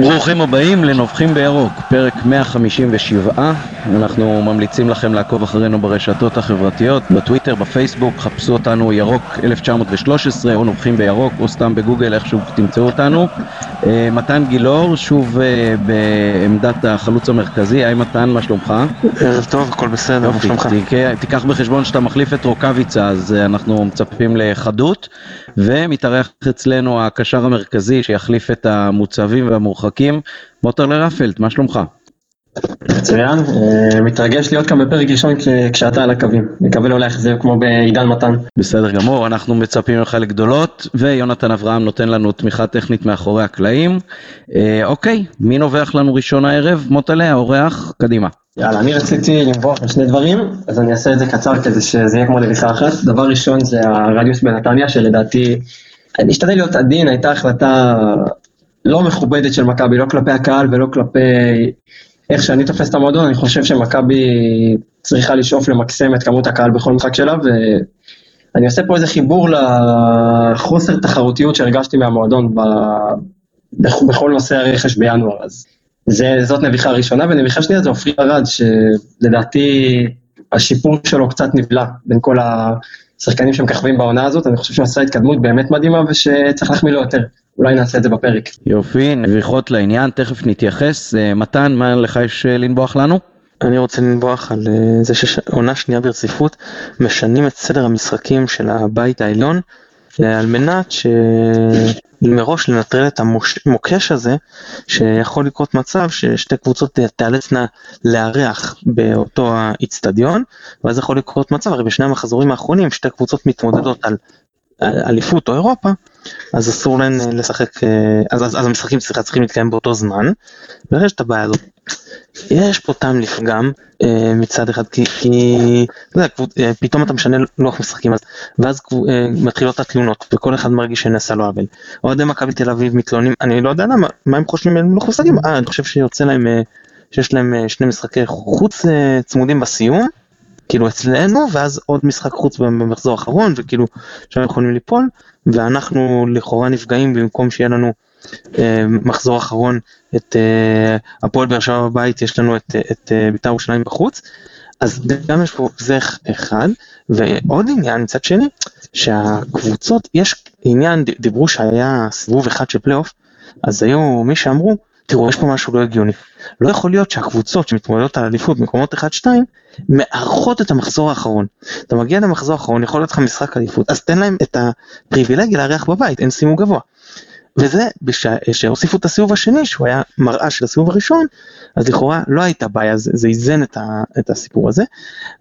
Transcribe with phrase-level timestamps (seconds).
[0.00, 3.52] ברוכים הבאים לנובחים בירוק, פרק 157.
[3.86, 10.96] אנחנו ממליצים לכם לעקוב אחרינו ברשתות החברתיות, בטוויטר, בפייסבוק, חפשו אותנו ירוק 1913 או נובחים
[10.96, 13.28] בירוק או סתם בגוגל, איכשהו תמצאו אותנו.
[13.86, 18.74] אה, מתן גילאור, שוב אה, בעמדת החלוץ המרכזי, היי מתן, מה שלומך?
[19.20, 20.68] ערב טוב, הכל בסדר, מה שלומך?
[21.20, 25.08] תיקח בחשבון שאתה מחליף את רוקאביצה, אז אה, אנחנו מצפים לחדות.
[25.56, 30.20] ומתארח אצלנו הקשר המרכזי שיחליף את המוצבים והמורחקים,
[30.62, 31.80] מוטרלר רפלט, מה שלומך?
[32.98, 35.34] מצוין, אה, מתרגש להיות כאן בפרק ראשון
[35.72, 38.34] כשאתה על הקווים, מקווה לא להחזיר כמו בעידן מתן.
[38.58, 43.98] בסדר גמור, אנחנו מצפים ממך לגדולות, ויונתן אברהם נותן לנו תמיכה טכנית מאחורי הקלעים.
[44.54, 46.86] אה, אוקיי, מי נובח לנו ראשון הערב?
[46.90, 48.28] מוטלה, האורח, קדימה.
[48.56, 52.16] יאללה, אני רציתי לנבוח על שני דברים, אז אני אעשה את זה קצר כדי שזה
[52.16, 52.92] יהיה כמו נביחה אחת.
[53.04, 55.60] דבר ראשון זה הרדיוס בנתניה, שלדעתי,
[56.18, 57.96] אני אשתדל להיות עדין, הייתה החלטה
[58.84, 61.18] לא מכובדת של מכבי, לא כלפי הקהל ולא כלפי
[62.30, 64.26] איך שאני תופס את המועדון, אני חושב שמכבי
[65.02, 67.34] צריכה לשאוף למקסם את כמות הקהל בכל משחק שלה,
[68.54, 72.60] ואני עושה פה איזה חיבור לחוסר תחרותיות שהרגשתי מהמועדון ב...
[74.08, 75.66] בכל נושא הרכש בינואר, אז
[76.06, 80.06] זה, זאת נביחה ראשונה, ונביחה שנייה זה עופרי ארד, שלדעתי
[80.52, 82.36] השיפור שלו קצת נבלע בין כל
[83.20, 87.20] השחקנים שמככבים בעונה הזאת, אני חושב שהוא עשה התקדמות באמת מדהימה ושצריך להחמיא לו יותר.
[87.58, 88.48] אולי נעשה את זה בפרק.
[88.66, 91.14] יופי, נביחות לעניין, תכף נתייחס.
[91.14, 93.20] אה, מתן, מה לך יש אה, לנבוח לנו?
[93.62, 96.56] אני רוצה לנבוח על אה, זה שעונה שנייה ברציפות
[97.00, 99.60] משנים את סדר המשחקים של הבית העליון
[100.18, 100.92] על מנת
[102.22, 104.36] שמראש לנטרל את המוקש הזה
[104.86, 107.66] שיכול לקרות מצב ששתי קבוצות תיאלצנה
[108.04, 110.42] לארח באותו האיצטדיון
[110.84, 114.16] ואז יכול לקרות מצב, הרי בשני המחזורים האחרונים שתי קבוצות מתמודדות על
[114.82, 115.90] אליפות או אירופה,
[116.52, 117.88] אז אסור להן אה, לשחק, אה,
[118.30, 120.32] אז, אז, אז המשחקים צריכה, צריכים להתקיים באותו זמן,
[120.92, 121.60] ויש את הבעיה הזאת.
[122.50, 123.70] יש פה טעם לפגם
[124.02, 125.86] אה, מצד אחד, כי, כי
[126.16, 126.26] יודע,
[126.80, 128.20] פתאום אתה משנה לוח משחקים, אז,
[128.58, 128.80] ואז
[129.30, 131.64] מתחילות התלונות, וכל אחד מרגיש שנעשה לו עוול.
[132.04, 135.38] אוהדי מכבי תל אביב מתלוננים, אני לא יודע למה, מה הם חושבים על לוח משחקים,
[135.44, 136.46] אה, אני חושב שיוצא להם,
[137.10, 138.82] שיש להם שני משחקי חוץ
[139.26, 140.08] צמודים בסיום.
[140.68, 143.86] כאילו אצלנו ואז עוד משחק חוץ במחזור האחרון וכאילו
[144.30, 145.08] שם יכולים ליפול
[145.46, 147.92] ואנחנו לכאורה נפגעים במקום שיהיה לנו
[148.58, 149.78] אה, מחזור אחרון
[150.16, 154.22] את אה, הפועל באר שבע בבית יש לנו את, את אה, בית"ר ירושלים בחוץ.
[154.80, 155.98] אז גם יש פה זה
[156.30, 156.68] אחד
[157.08, 158.48] ועוד עניין מצד שני
[158.92, 163.12] שהקבוצות יש עניין דיברו שהיה סיבוב אחד של פלייאוף
[163.62, 164.76] אז היו מי שאמרו
[165.06, 166.12] תראו יש פה משהו לא הגיוני.
[166.60, 168.98] לא יכול להיות שהקבוצות שמתמודדות על אליפות מקומות 1-2
[169.88, 171.46] מארחות את המחזור האחרון.
[171.86, 175.84] אתה מגיע למחזור האחרון יכול להיות לך משחק אליפות אז תן להם את הפריבילגיה לארח
[175.84, 176.80] בבית אין סימון גבוה.
[177.56, 177.88] וזה
[178.52, 181.26] שהוסיפו את הסיבוב השני שהוא היה מראה של הסיבוב הראשון
[181.76, 184.84] אז לכאורה לא הייתה בעיה זה, זה איזן את, ה, את הסיפור הזה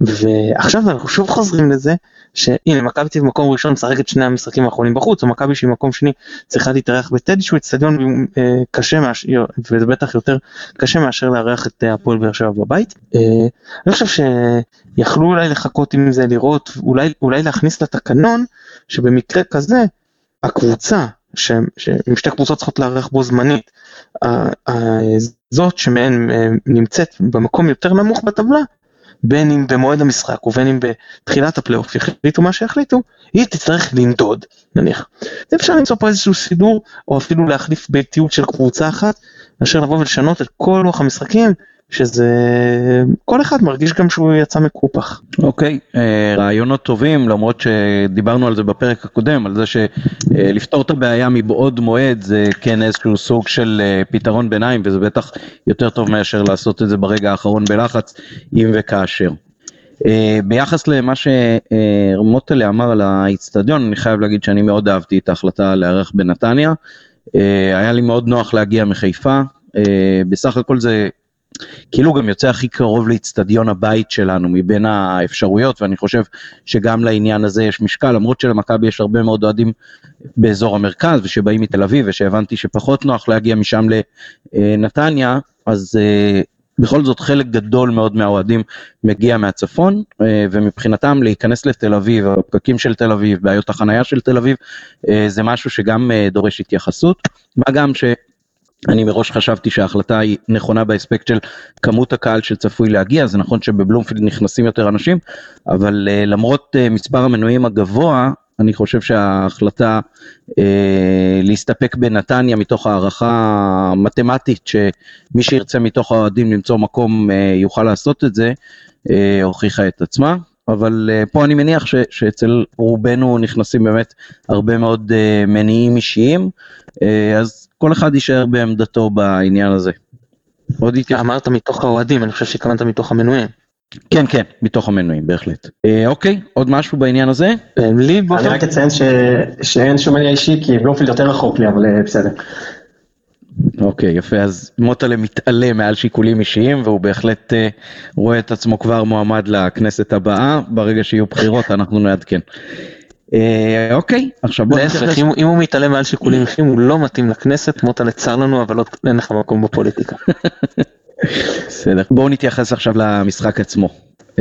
[0.02, 1.96] ועכשיו אנחנו שוב חוזרים לזה
[2.34, 5.92] שהנה מכבי תל מקום ראשון משחק את שני המשחקים האחרונים בחוץ או מכבי שהיא מקום
[5.92, 6.12] שני
[6.48, 10.38] צריכה להתארח בטדי שהוא אצטדיון אה, קשה מאשר וזה בטח יותר
[10.78, 12.94] קשה מאשר לארח את אה, הפועל באר שבע בבית.
[13.16, 13.20] אה,
[13.86, 18.46] אני חושב שיכלו אולי לחכות עם זה לראות אולי אולי להכניס לתקנון
[18.88, 19.84] שבמקרה כזה
[20.44, 23.72] הקבוצה שאם שתי קבוצות צריכות לארח בו זמנית,
[25.52, 26.30] זאת שמהן
[26.66, 28.60] נמצאת במקום יותר נמוך בטבלה,
[29.24, 33.02] בין אם במועד המשחק ובין אם בתחילת הפלייאוף יחליטו מה שיחליטו,
[33.34, 34.46] היא תצטרך לנדוד
[34.76, 35.06] נניח.
[35.56, 39.20] אפשר למצוא פה איזשהו סידור או אפילו להחליף ביתיות של קבוצה אחת,
[39.62, 41.54] מאשר לבוא ולשנות את כל לוח המשחקים
[41.94, 42.28] שזה
[43.26, 45.22] כל אחד מרגיש גם שהוא יצא מקופח.
[45.44, 50.90] אוקיי, okay, אה, רעיונות טובים למרות שדיברנו על זה בפרק הקודם על זה שלפתור את
[50.90, 55.32] הבעיה מבעוד מועד זה כן איזשהו סוג של אה, פתרון ביניים וזה בטח
[55.68, 58.14] יותר טוב מאשר לעשות את זה ברגע האחרון בלחץ
[58.56, 59.32] אם וכאשר.
[60.06, 65.76] אה, ביחס למה שמוטלה אמר על האיצטדיון אני חייב להגיד שאני מאוד אהבתי את ההחלטה
[65.76, 66.74] לארח בנתניה.
[67.74, 69.42] היה לי מאוד נוח להגיע מחיפה
[70.30, 71.10] בסך הכל זה
[71.92, 76.24] כאילו גם יוצא הכי קרוב לאיצטדיון הבית שלנו מבין האפשרויות, ואני חושב
[76.66, 79.72] שגם לעניין הזה יש משקל, למרות שלמכבי יש הרבה מאוד אוהדים
[80.38, 83.88] באזור המרכז ושבאים מתל אביב, ושהבנתי שפחות נוח להגיע משם
[84.54, 86.42] לנתניה, אז אה,
[86.80, 88.64] בכל זאת חלק גדול מאוד מהאוהדים
[89.04, 94.38] מגיע מהצפון, אה, ומבחינתם להיכנס לתל אביב, הפקקים של תל אביב, בעיות החנייה של תל
[94.38, 94.58] אביב,
[95.10, 97.18] אה, זה משהו שגם דורש התייחסות,
[97.58, 98.04] מה גם ש...
[98.90, 101.40] אני מראש חשבתי שההחלטה היא נכונה באספקט של
[101.82, 105.18] כמות הקהל שצפוי להגיע, זה נכון שבבלומפילד נכנסים יותר אנשים,
[105.68, 110.00] אבל uh, למרות uh, מספר המנויים הגבוה, אני חושב שההחלטה
[110.60, 118.24] אה, להסתפק בנתניה מתוך הערכה מתמטית שמי שירצה מתוך האוהדים למצוא מקום אה, יוכל לעשות
[118.24, 118.54] את זה,
[119.12, 120.36] אה, הוכיחה את עצמה.
[120.68, 124.14] אבל uh, פה אני מניח ש, שאצל רובנו נכנסים באמת
[124.50, 126.50] הרבה מאוד uh, מניעים אישיים,
[126.90, 129.92] uh, אז כל אחד יישאר בעמדתו בעניין הזה.
[130.80, 131.22] עוד התייחס...
[131.22, 133.48] אמרת מתוך האוהדים, אני חושב שהתכוונת מתוך המנויים.
[134.10, 135.70] כן, כן, מתוך המנויים, בהחלט.
[135.86, 137.54] אה, אוקיי, עוד משהו בעניין הזה?
[137.78, 138.46] לי באופן...
[138.46, 139.02] אני רק אציין ש...
[139.62, 142.30] שאין שום מניע אישי, כי בלומפילד יותר רחוק לי, אבל בסדר.
[143.82, 147.56] אוקיי, יפה, אז מוטלה מתעלה מעל שיקולים אישיים, והוא בהחלט uh,
[148.16, 152.40] רואה את עצמו כבר מועמד לכנסת הבאה, ברגע שיהיו בחירות אנחנו נעדכן.
[153.34, 155.18] Uh, אוקיי, עכשיו בוא נתייחס...
[155.18, 158.76] אם, אם הוא מתעלה מעל שיקולים אישיים הוא לא מתאים לכנסת, מוטלה צר לנו, אבל
[158.76, 160.16] לא, אין לך מקום בפוליטיקה.
[161.68, 163.90] בסדר, בואו נתייחס עכשיו למשחק עצמו.
[164.32, 164.36] Uh,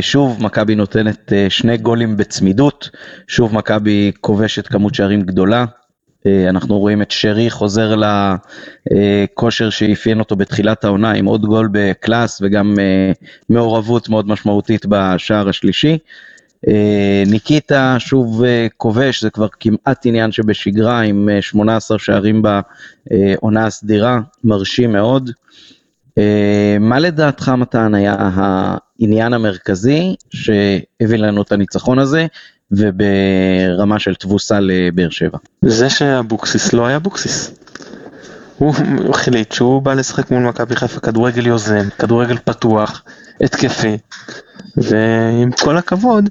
[0.00, 2.90] שוב מכבי נותנת uh, שני גולים בצמידות,
[3.28, 5.64] שוב מכבי כובשת כמות שערים גדולה,
[6.26, 7.94] אה, אנחנו רואים את שרי חוזר
[8.90, 13.12] לכושר שאפיין אותו בתחילת העונה עם עוד גול בקלאס וגם אה,
[13.48, 15.98] מעורבות מאוד משמעותית בשער השלישי.
[16.68, 18.42] אה, ניקיטה שוב
[18.76, 25.30] כובש, זה כבר כמעט עניין שבשגרה עם 18 שערים בעונה הסדירה, מרשים מאוד.
[26.80, 32.26] מה לדעתך מתן היה העניין המרכזי שהביא לנו את הניצחון הזה,
[32.70, 35.38] וברמה של תבוסה לבאר שבע.
[35.62, 37.50] זה שאבוקסיס לא היה אבוקסיס.
[38.58, 38.74] הוא
[39.10, 43.02] החליט שהוא בא לשחק מול מכבי חיפה כדורגל יוזם, כדורגל פתוח,
[43.40, 43.98] התקפי,
[44.76, 46.30] ועם כל הכבוד,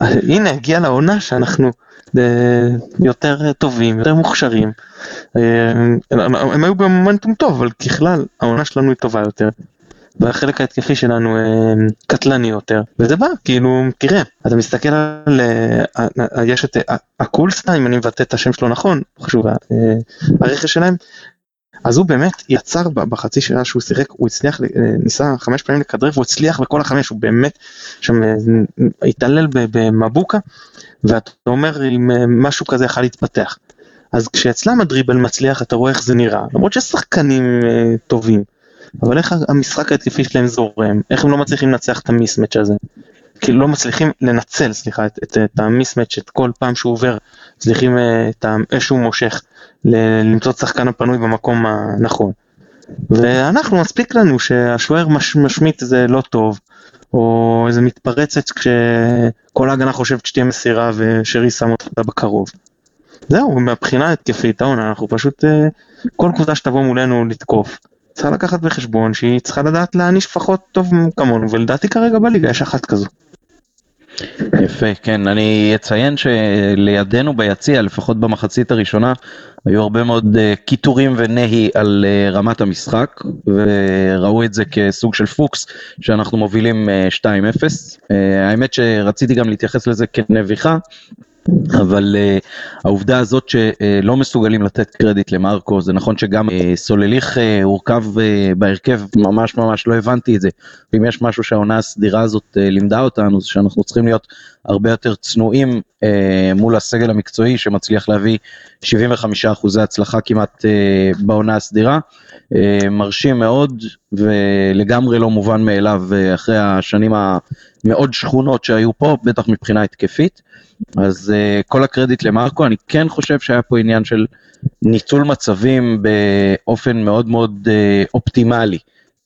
[0.00, 1.70] הנה הגיע לעונה שאנחנו
[2.18, 2.68] אה,
[3.00, 4.72] יותר טובים, יותר מוכשרים.
[5.36, 5.72] אה,
[6.10, 9.48] הם היו במומנטום טוב, אבל ככלל העונה שלנו היא טובה יותר.
[10.20, 11.74] והחלק ההתקפי שלנו אה,
[12.06, 15.40] קטלני יותר, וזה בא, כאילו, תראה, אתה מסתכל על,
[16.44, 16.76] יש את
[17.20, 19.46] הקולסטה, אם אני מבטא את השם שלו נכון, חשוב,
[20.40, 20.96] הרכש שלהם,
[21.84, 24.60] אז הוא באמת יצר בחצי שעה שהוא שיחק, הוא הצליח,
[25.04, 27.58] ניסה חמש פעמים לכדרר והוא הצליח בכל החמש, הוא באמת
[28.00, 28.14] שם
[29.02, 30.38] התעלל במבוקה,
[31.04, 32.10] ואתה אומר אם
[32.42, 33.58] משהו כזה יכול להתפתח.
[34.12, 37.60] אז כשאצלם הדריבל מצליח אתה רואה איך זה נראה, למרות ששחקנים
[38.06, 38.44] טובים.
[39.02, 42.74] אבל איך המשחק ההתקפי שלהם זורם, איך הם לא מצליחים לנצח את המיסמץ' הזה.
[43.40, 47.16] כאילו לא מצליחים לנצל, סליחה, את, את, את המיסמץ', את כל פעם שהוא עובר,
[47.56, 48.44] מצליחים אה, את
[48.78, 49.42] שהוא מושך,
[49.84, 52.32] למצוא את שחקן הפנוי במקום הנכון.
[53.10, 56.60] ואנחנו, מספיק לנו שהשוער מש, משמיט איזה לא טוב,
[57.12, 62.48] או איזה מתפרצת כשכל ההגנה חושבת שתהיה מסירה ושרי שם אותה בקרוב.
[63.28, 65.68] זהו, מבחינה התקפית העונה, אנחנו פשוט, אה,
[66.16, 67.78] כל קבוצה שתבוא מולנו לתקוף,
[68.14, 72.86] צריכה לקחת בחשבון שהיא צריכה לדעת להעניש פחות טוב כמונו, ולדעתי כרגע בליגה יש אחת
[72.86, 73.06] כזו.
[74.62, 79.12] יפה, כן, אני אציין שלידינו ביציע, לפחות במחצית הראשונה,
[79.66, 85.26] היו הרבה מאוד uh, קיטורים ונהי על uh, רמת המשחק, וראו את זה כסוג של
[85.26, 85.66] פוקס,
[86.00, 87.24] שאנחנו מובילים uh, 2-0.
[87.24, 90.78] Uh, האמת שרציתי גם להתייחס לזה כנביכה,
[91.80, 92.44] אבל uh,
[92.84, 98.54] העובדה הזאת שלא מסוגלים לתת קרדיט למרקו, זה נכון שגם uh, סולליך uh, הורכב uh,
[98.58, 100.48] בהרכב, ממש ממש לא הבנתי את זה.
[100.92, 104.26] ואם יש משהו שהעונה הסדירה הזאת uh, לימדה אותנו, זה שאנחנו צריכים להיות
[104.64, 106.06] הרבה יותר צנועים uh,
[106.54, 108.38] מול הסגל המקצועי שמצליח להביא
[108.84, 108.86] 75%
[109.80, 111.98] הצלחה כמעט uh, בעונה הסדירה.
[112.54, 119.48] Uh, מרשים מאוד ולגמרי לא מובן מאליו uh, אחרי השנים המאוד שכונות שהיו פה, בטח
[119.48, 120.42] מבחינה התקפית.
[120.96, 124.26] אז uh, כל הקרדיט למרקו, אני כן חושב שהיה פה עניין של
[124.82, 128.78] ניצול מצבים באופן מאוד מאוד uh, אופטימלי,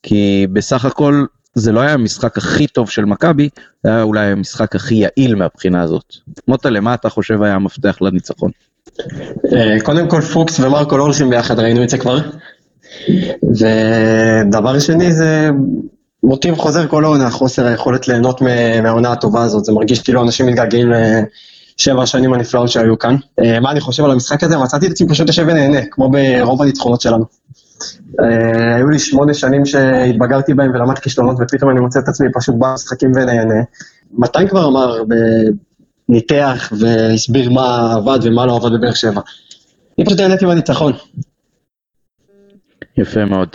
[0.03, 1.25] כי בסך הכל
[1.55, 3.49] זה לא היה המשחק הכי טוב של מכבי,
[3.83, 6.15] זה היה אולי המשחק הכי יעיל מהבחינה הזאת.
[6.49, 8.51] מוטה, למה אתה חושב היה המפתח לניצחון?
[9.53, 12.19] אה, קודם כל פוקס ומרקו לא הולכים ביחד, ראינו את זה כבר.
[13.43, 15.51] ודבר שני זה
[16.29, 18.41] מוטיב חוזר כל העונה, חוסר היכולת ליהנות
[18.83, 20.93] מהעונה הטובה הזאת, זה מרגיש כאילו אנשים מתגעגעים
[21.79, 23.17] לשבע השנים הנפלאות שהיו כאן.
[23.41, 24.59] אה, מה אני חושב על המשחק הזה?
[24.59, 27.25] מצאתי את עצמי פשוט יושב ונהנה, כמו ברוב הניצחונות שלנו.
[28.21, 32.55] אה, היו לי שמונה שנים שהתבגרתי בהם ולמדתי כישלונות, ופתאום אני מוצא את עצמי פשוט
[32.55, 33.63] בא משחקים ונהנה.
[34.13, 35.03] מתי כבר אמר,
[36.09, 39.21] ניתח והסביר מה עבד ומה לא עבד בבאר שבע.
[39.99, 40.93] אני פשוט נהניתי מהניצחון.
[42.99, 43.49] יפה מאוד.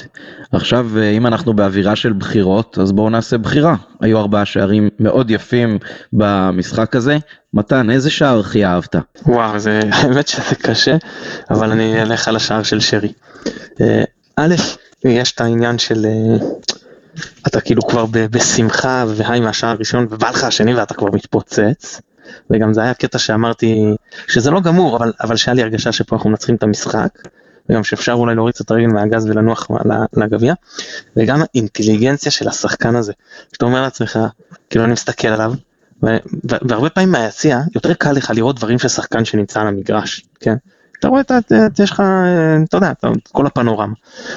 [0.51, 3.75] עכשיו, אה, אם אנחנו באווירה של בחירות, אז בואו נעשה בחירה.
[4.01, 5.77] היו ארבעה שערים מאוד יפים
[6.13, 7.17] במשחק הזה.
[7.53, 8.95] מתן, איזה שער הכי אהבת?
[9.25, 10.97] וואו, זה, האמת שזה קשה,
[11.49, 13.13] אבל אני אלך על השער של שרי.
[13.81, 14.03] אה,
[14.35, 14.55] א',
[15.05, 16.05] יש את העניין של...
[16.05, 16.47] אה,
[17.47, 22.01] אתה כאילו כבר בשמחה והי מהשער הראשון ובא לך השני ואתה כבר מתפוצץ.
[22.49, 23.95] וגם זה היה קטע שאמרתי
[24.27, 27.09] שזה לא גמור, אבל, אבל שהיה לי הרגשה שפה אנחנו מנצחים את המשחק,
[27.69, 29.67] וגם שאפשר אולי להוריד קצת הרגל מהגז ולנוח
[30.13, 30.53] לגביע,
[31.17, 33.13] וגם האינטליגנציה של השחקן הזה,
[33.53, 34.19] שאתה אומר לעצמך,
[34.69, 35.53] כאילו אני מסתכל עליו,
[36.43, 40.55] והרבה פעמים מהיציע יותר קל לך לראות דברים של שחקן שנמצא על המגרש, כן?
[41.03, 41.37] אתה רואה, אתה,
[41.79, 42.03] יש לך,
[42.63, 43.93] אתה יודע, את כל הפנורמה.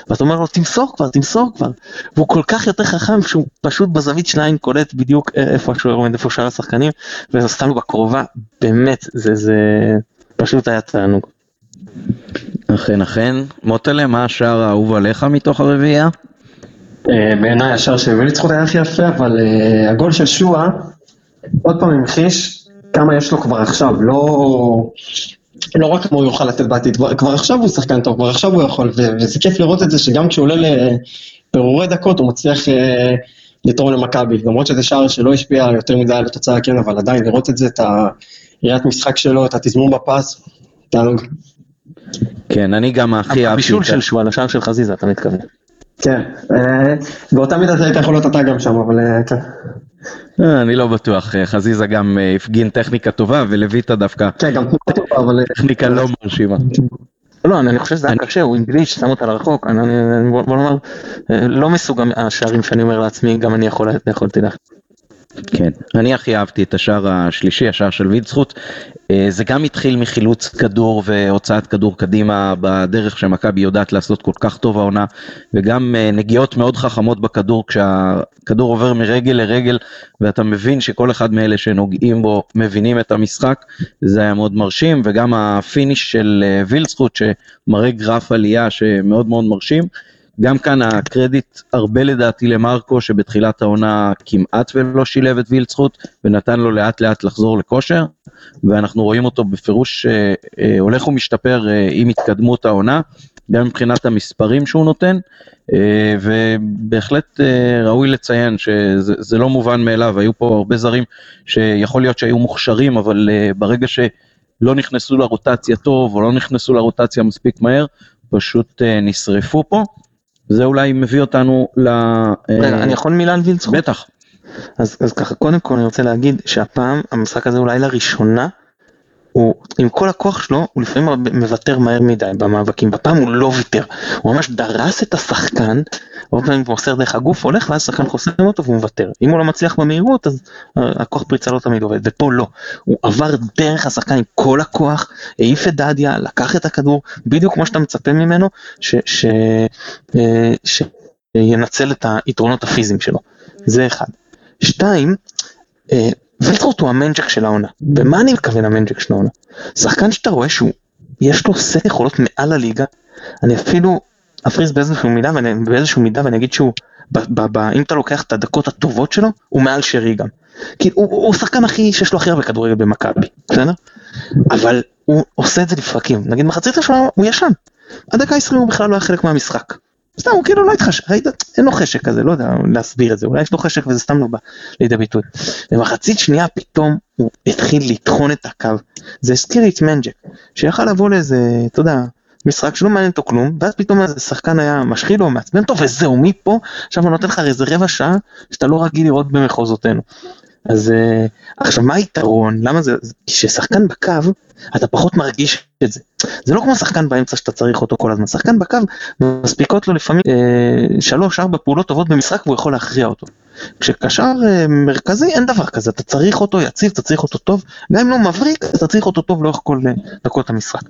[0.08, 1.70] ואתה אומר לו, תמסור כבר, תמסור כבר.
[2.16, 6.30] והוא כל כך יותר חכם שהוא פשוט בזווית שניים קולט בדיוק איפה השוער עומד, איפה
[6.30, 6.92] שאר השחקנים,
[7.30, 8.24] וסתם בקרובה,
[8.60, 9.54] באמת, זה, זה
[10.36, 11.26] פשוט היה תענוג.
[12.76, 13.36] אכן אכן.
[13.62, 16.08] מוטלה, מה השער האהוב עליך מתוך הרביעייה?
[17.10, 20.68] אה, בעיניי השער של וילצחוט היה הכי יפה, אבל אה, הגול של שואה,
[21.62, 24.90] עוד פעם המחיש כמה יש לו כבר עכשיו, לא...
[25.74, 28.62] לא רק כמו הוא יוכל לתת בעתיד, כבר עכשיו הוא שחקן טוב, כבר עכשיו הוא
[28.62, 33.14] יכול, וזה כיף לראות את זה שגם כשהוא עולה לפירורי דקות הוא מצליח אה,
[33.64, 37.50] לתרום למכבי, למרות שזה שער שלא השפיע יותר מדי על התוצאה, כן, אבל עדיין לראות
[37.50, 40.42] את זה, את הראיית משחק שלו, את התזמון בפס,
[40.90, 41.22] תענוג.
[42.48, 43.46] כן, אני גם הכי אהבתי.
[43.46, 45.38] הבישול של שועל, השער של חזיזה, אתה מתכוון.
[45.98, 46.94] כן, אה,
[47.32, 49.36] באותה מידה זה יכול להיות אתה גם שם, אבל אה, כן.
[50.40, 54.30] אה, אני לא בטוח, חזיזה גם הפגין טכניקה טובה ולויטה דווקא.
[54.38, 54.64] כן, גם
[54.94, 55.44] טובה, אבל...
[55.44, 56.56] טכניקה לא מרשימה.
[57.44, 59.66] לא, אני חושב שזה היה קשה, הוא עם גליץ', שם אותה לרחוק,
[60.30, 60.76] בוא נאמר,
[61.30, 63.66] לא מסוג השערים שאני אומר לעצמי, גם אני
[64.06, 64.56] יכולתי לך.
[65.46, 68.54] כן, אני הכי אהבתי את השער השלישי, השער של וידסחוט.
[69.10, 74.58] אה, זה גם התחיל מחילוץ כדור והוצאת כדור קדימה בדרך שמכבי יודעת לעשות כל כך
[74.58, 75.04] טוב העונה,
[75.54, 79.78] וגם אה, נגיעות מאוד חכמות בכדור כשהכדור עובר מרגל לרגל,
[80.20, 83.64] ואתה מבין שכל אחד מאלה שנוגעים בו מבינים את המשחק,
[84.00, 89.44] זה היה מאוד מרשים, וגם ה finish של אה, וילדסחוט שמראה גרף עלייה שמאוד מאוד
[89.44, 89.84] מרשים.
[90.40, 96.70] גם כאן הקרדיט הרבה לדעתי למרקו שבתחילת העונה כמעט ולא שילב את וילדסחוט ונתן לו
[96.70, 98.04] לאט לאט לחזור לכושר
[98.64, 103.00] ואנחנו רואים אותו בפירוש אה, אה, הולך ומשתפר אה, עם התקדמות העונה
[103.50, 105.16] גם מבחינת המספרים שהוא נותן
[105.74, 110.18] אה, ובהחלט אה, ראוי לציין שזה לא מובן מאליו.
[110.18, 111.04] היו פה הרבה זרים
[111.46, 117.22] שיכול להיות שהיו מוכשרים אבל אה, ברגע שלא נכנסו לרוטציה טוב או לא נכנסו לרוטציה
[117.22, 117.86] מספיק מהר
[118.30, 119.84] פשוט נשרפו פה
[120.48, 121.88] זה אולי מביא אותנו ל...
[122.48, 123.74] רגע, אני יכול מילה על וילצחוט?
[123.74, 124.06] בטח.
[124.78, 128.48] אז, אז ככה, קודם כל אני רוצה להגיד שהפעם המשחק הזה אולי לראשונה,
[129.36, 133.84] הוא עם כל הכוח שלו, הוא לפעמים מוותר מהר מדי במאבקים, בפעם הוא לא ויתר,
[134.22, 135.82] הוא ממש דרס את השחקן,
[136.32, 139.38] הרבה פעמים הוא מוסר דרך הגוף, הולך ואז השחקן חוסם אותו והוא מוותר, אם הוא
[139.38, 140.42] לא מצליח במהירות אז
[140.76, 142.46] הכוח פריצה לא תמיד עובד, ופה לא,
[142.84, 147.66] הוא עבר דרך השחקן עם כל הכוח, העיף את דדיה, לקח את הכדור, בדיוק כמו
[147.66, 148.50] שאתה מצפה ממנו,
[150.16, 153.18] אה, שינצל את היתרונות הפיזיים שלו,
[153.66, 154.06] זה אחד.
[154.60, 155.14] שתיים,
[155.92, 156.08] אה,
[156.40, 157.68] וילדסחוט הוא המנג'ק של העונה.
[157.80, 159.28] במה אני מתכוון המנג'ק של העונה?
[159.74, 160.72] שחקן שאתה רואה שהוא,
[161.20, 162.84] יש לו סט יכולות מעל הליגה,
[163.42, 164.00] אני אפילו
[164.46, 166.72] אפריז באיזשהו מידה, ואני, באיזשהו מידה ואני אגיד שהוא,
[167.12, 170.26] ב, ב, ב, אם אתה לוקח את הדקות הטובות שלו, הוא מעל שרי גם.
[170.78, 173.72] כי הוא, הוא שחקן הכי, שיש לו הכי הרבה כדורגל במכבי, בסדר?
[174.50, 177.50] אבל הוא עושה את זה לפרקים, נגיד מחצית ראשונה הוא ישן,
[178.12, 179.74] הדקה 20 הוא בכלל לא היה חלק מהמשחק.
[180.20, 181.10] סתם הוא כאילו לא התחשק?
[181.56, 184.18] אין לו חשק כזה, לא יודע להסביר את זה, אולי יש לו חשק וזה סתם
[184.18, 184.38] לא בא
[184.80, 185.22] לידי ביטוי.
[185.70, 188.70] במחצית שנייה פתאום הוא התחיל לטחון את הקו,
[189.20, 190.14] זה הזכיר את מנג'ק,
[190.54, 191.96] שיכל לבוא לאיזה, אתה יודע,
[192.46, 196.16] משחק שלא מעניין אותו כלום, ואז פתאום איזה שחקן היה משחיל לו, מעצבן אותו, וזהו,
[196.16, 198.16] מפה, עכשיו הוא נותן לך איזה רבע שעה
[198.50, 200.02] שאתה לא רגיל לראות במחוזותינו.
[200.68, 202.58] אז uh, עכשיו מה היתרון?
[202.62, 202.94] למה זה
[203.26, 204.32] כששחקן בקו
[204.76, 206.00] אתה פחות מרגיש את זה?
[206.44, 208.26] זה לא כמו שחקן באמצע שאתה צריך אותו כל הזמן.
[208.26, 208.78] שחקן בקו
[209.20, 213.26] מספיקות לו לפעמים uh, שלוש ארבע פעולות טובות במשחק והוא יכול להכריע אותו.
[213.80, 215.90] כשקשר uh, מרכזי אין דבר כזה.
[215.90, 217.64] אתה צריך אותו יציב אתה צריך אותו טוב.
[217.92, 219.80] גם אם לא מבריק אתה צריך אותו טוב לאורך כל
[220.24, 220.82] דקות המשחק.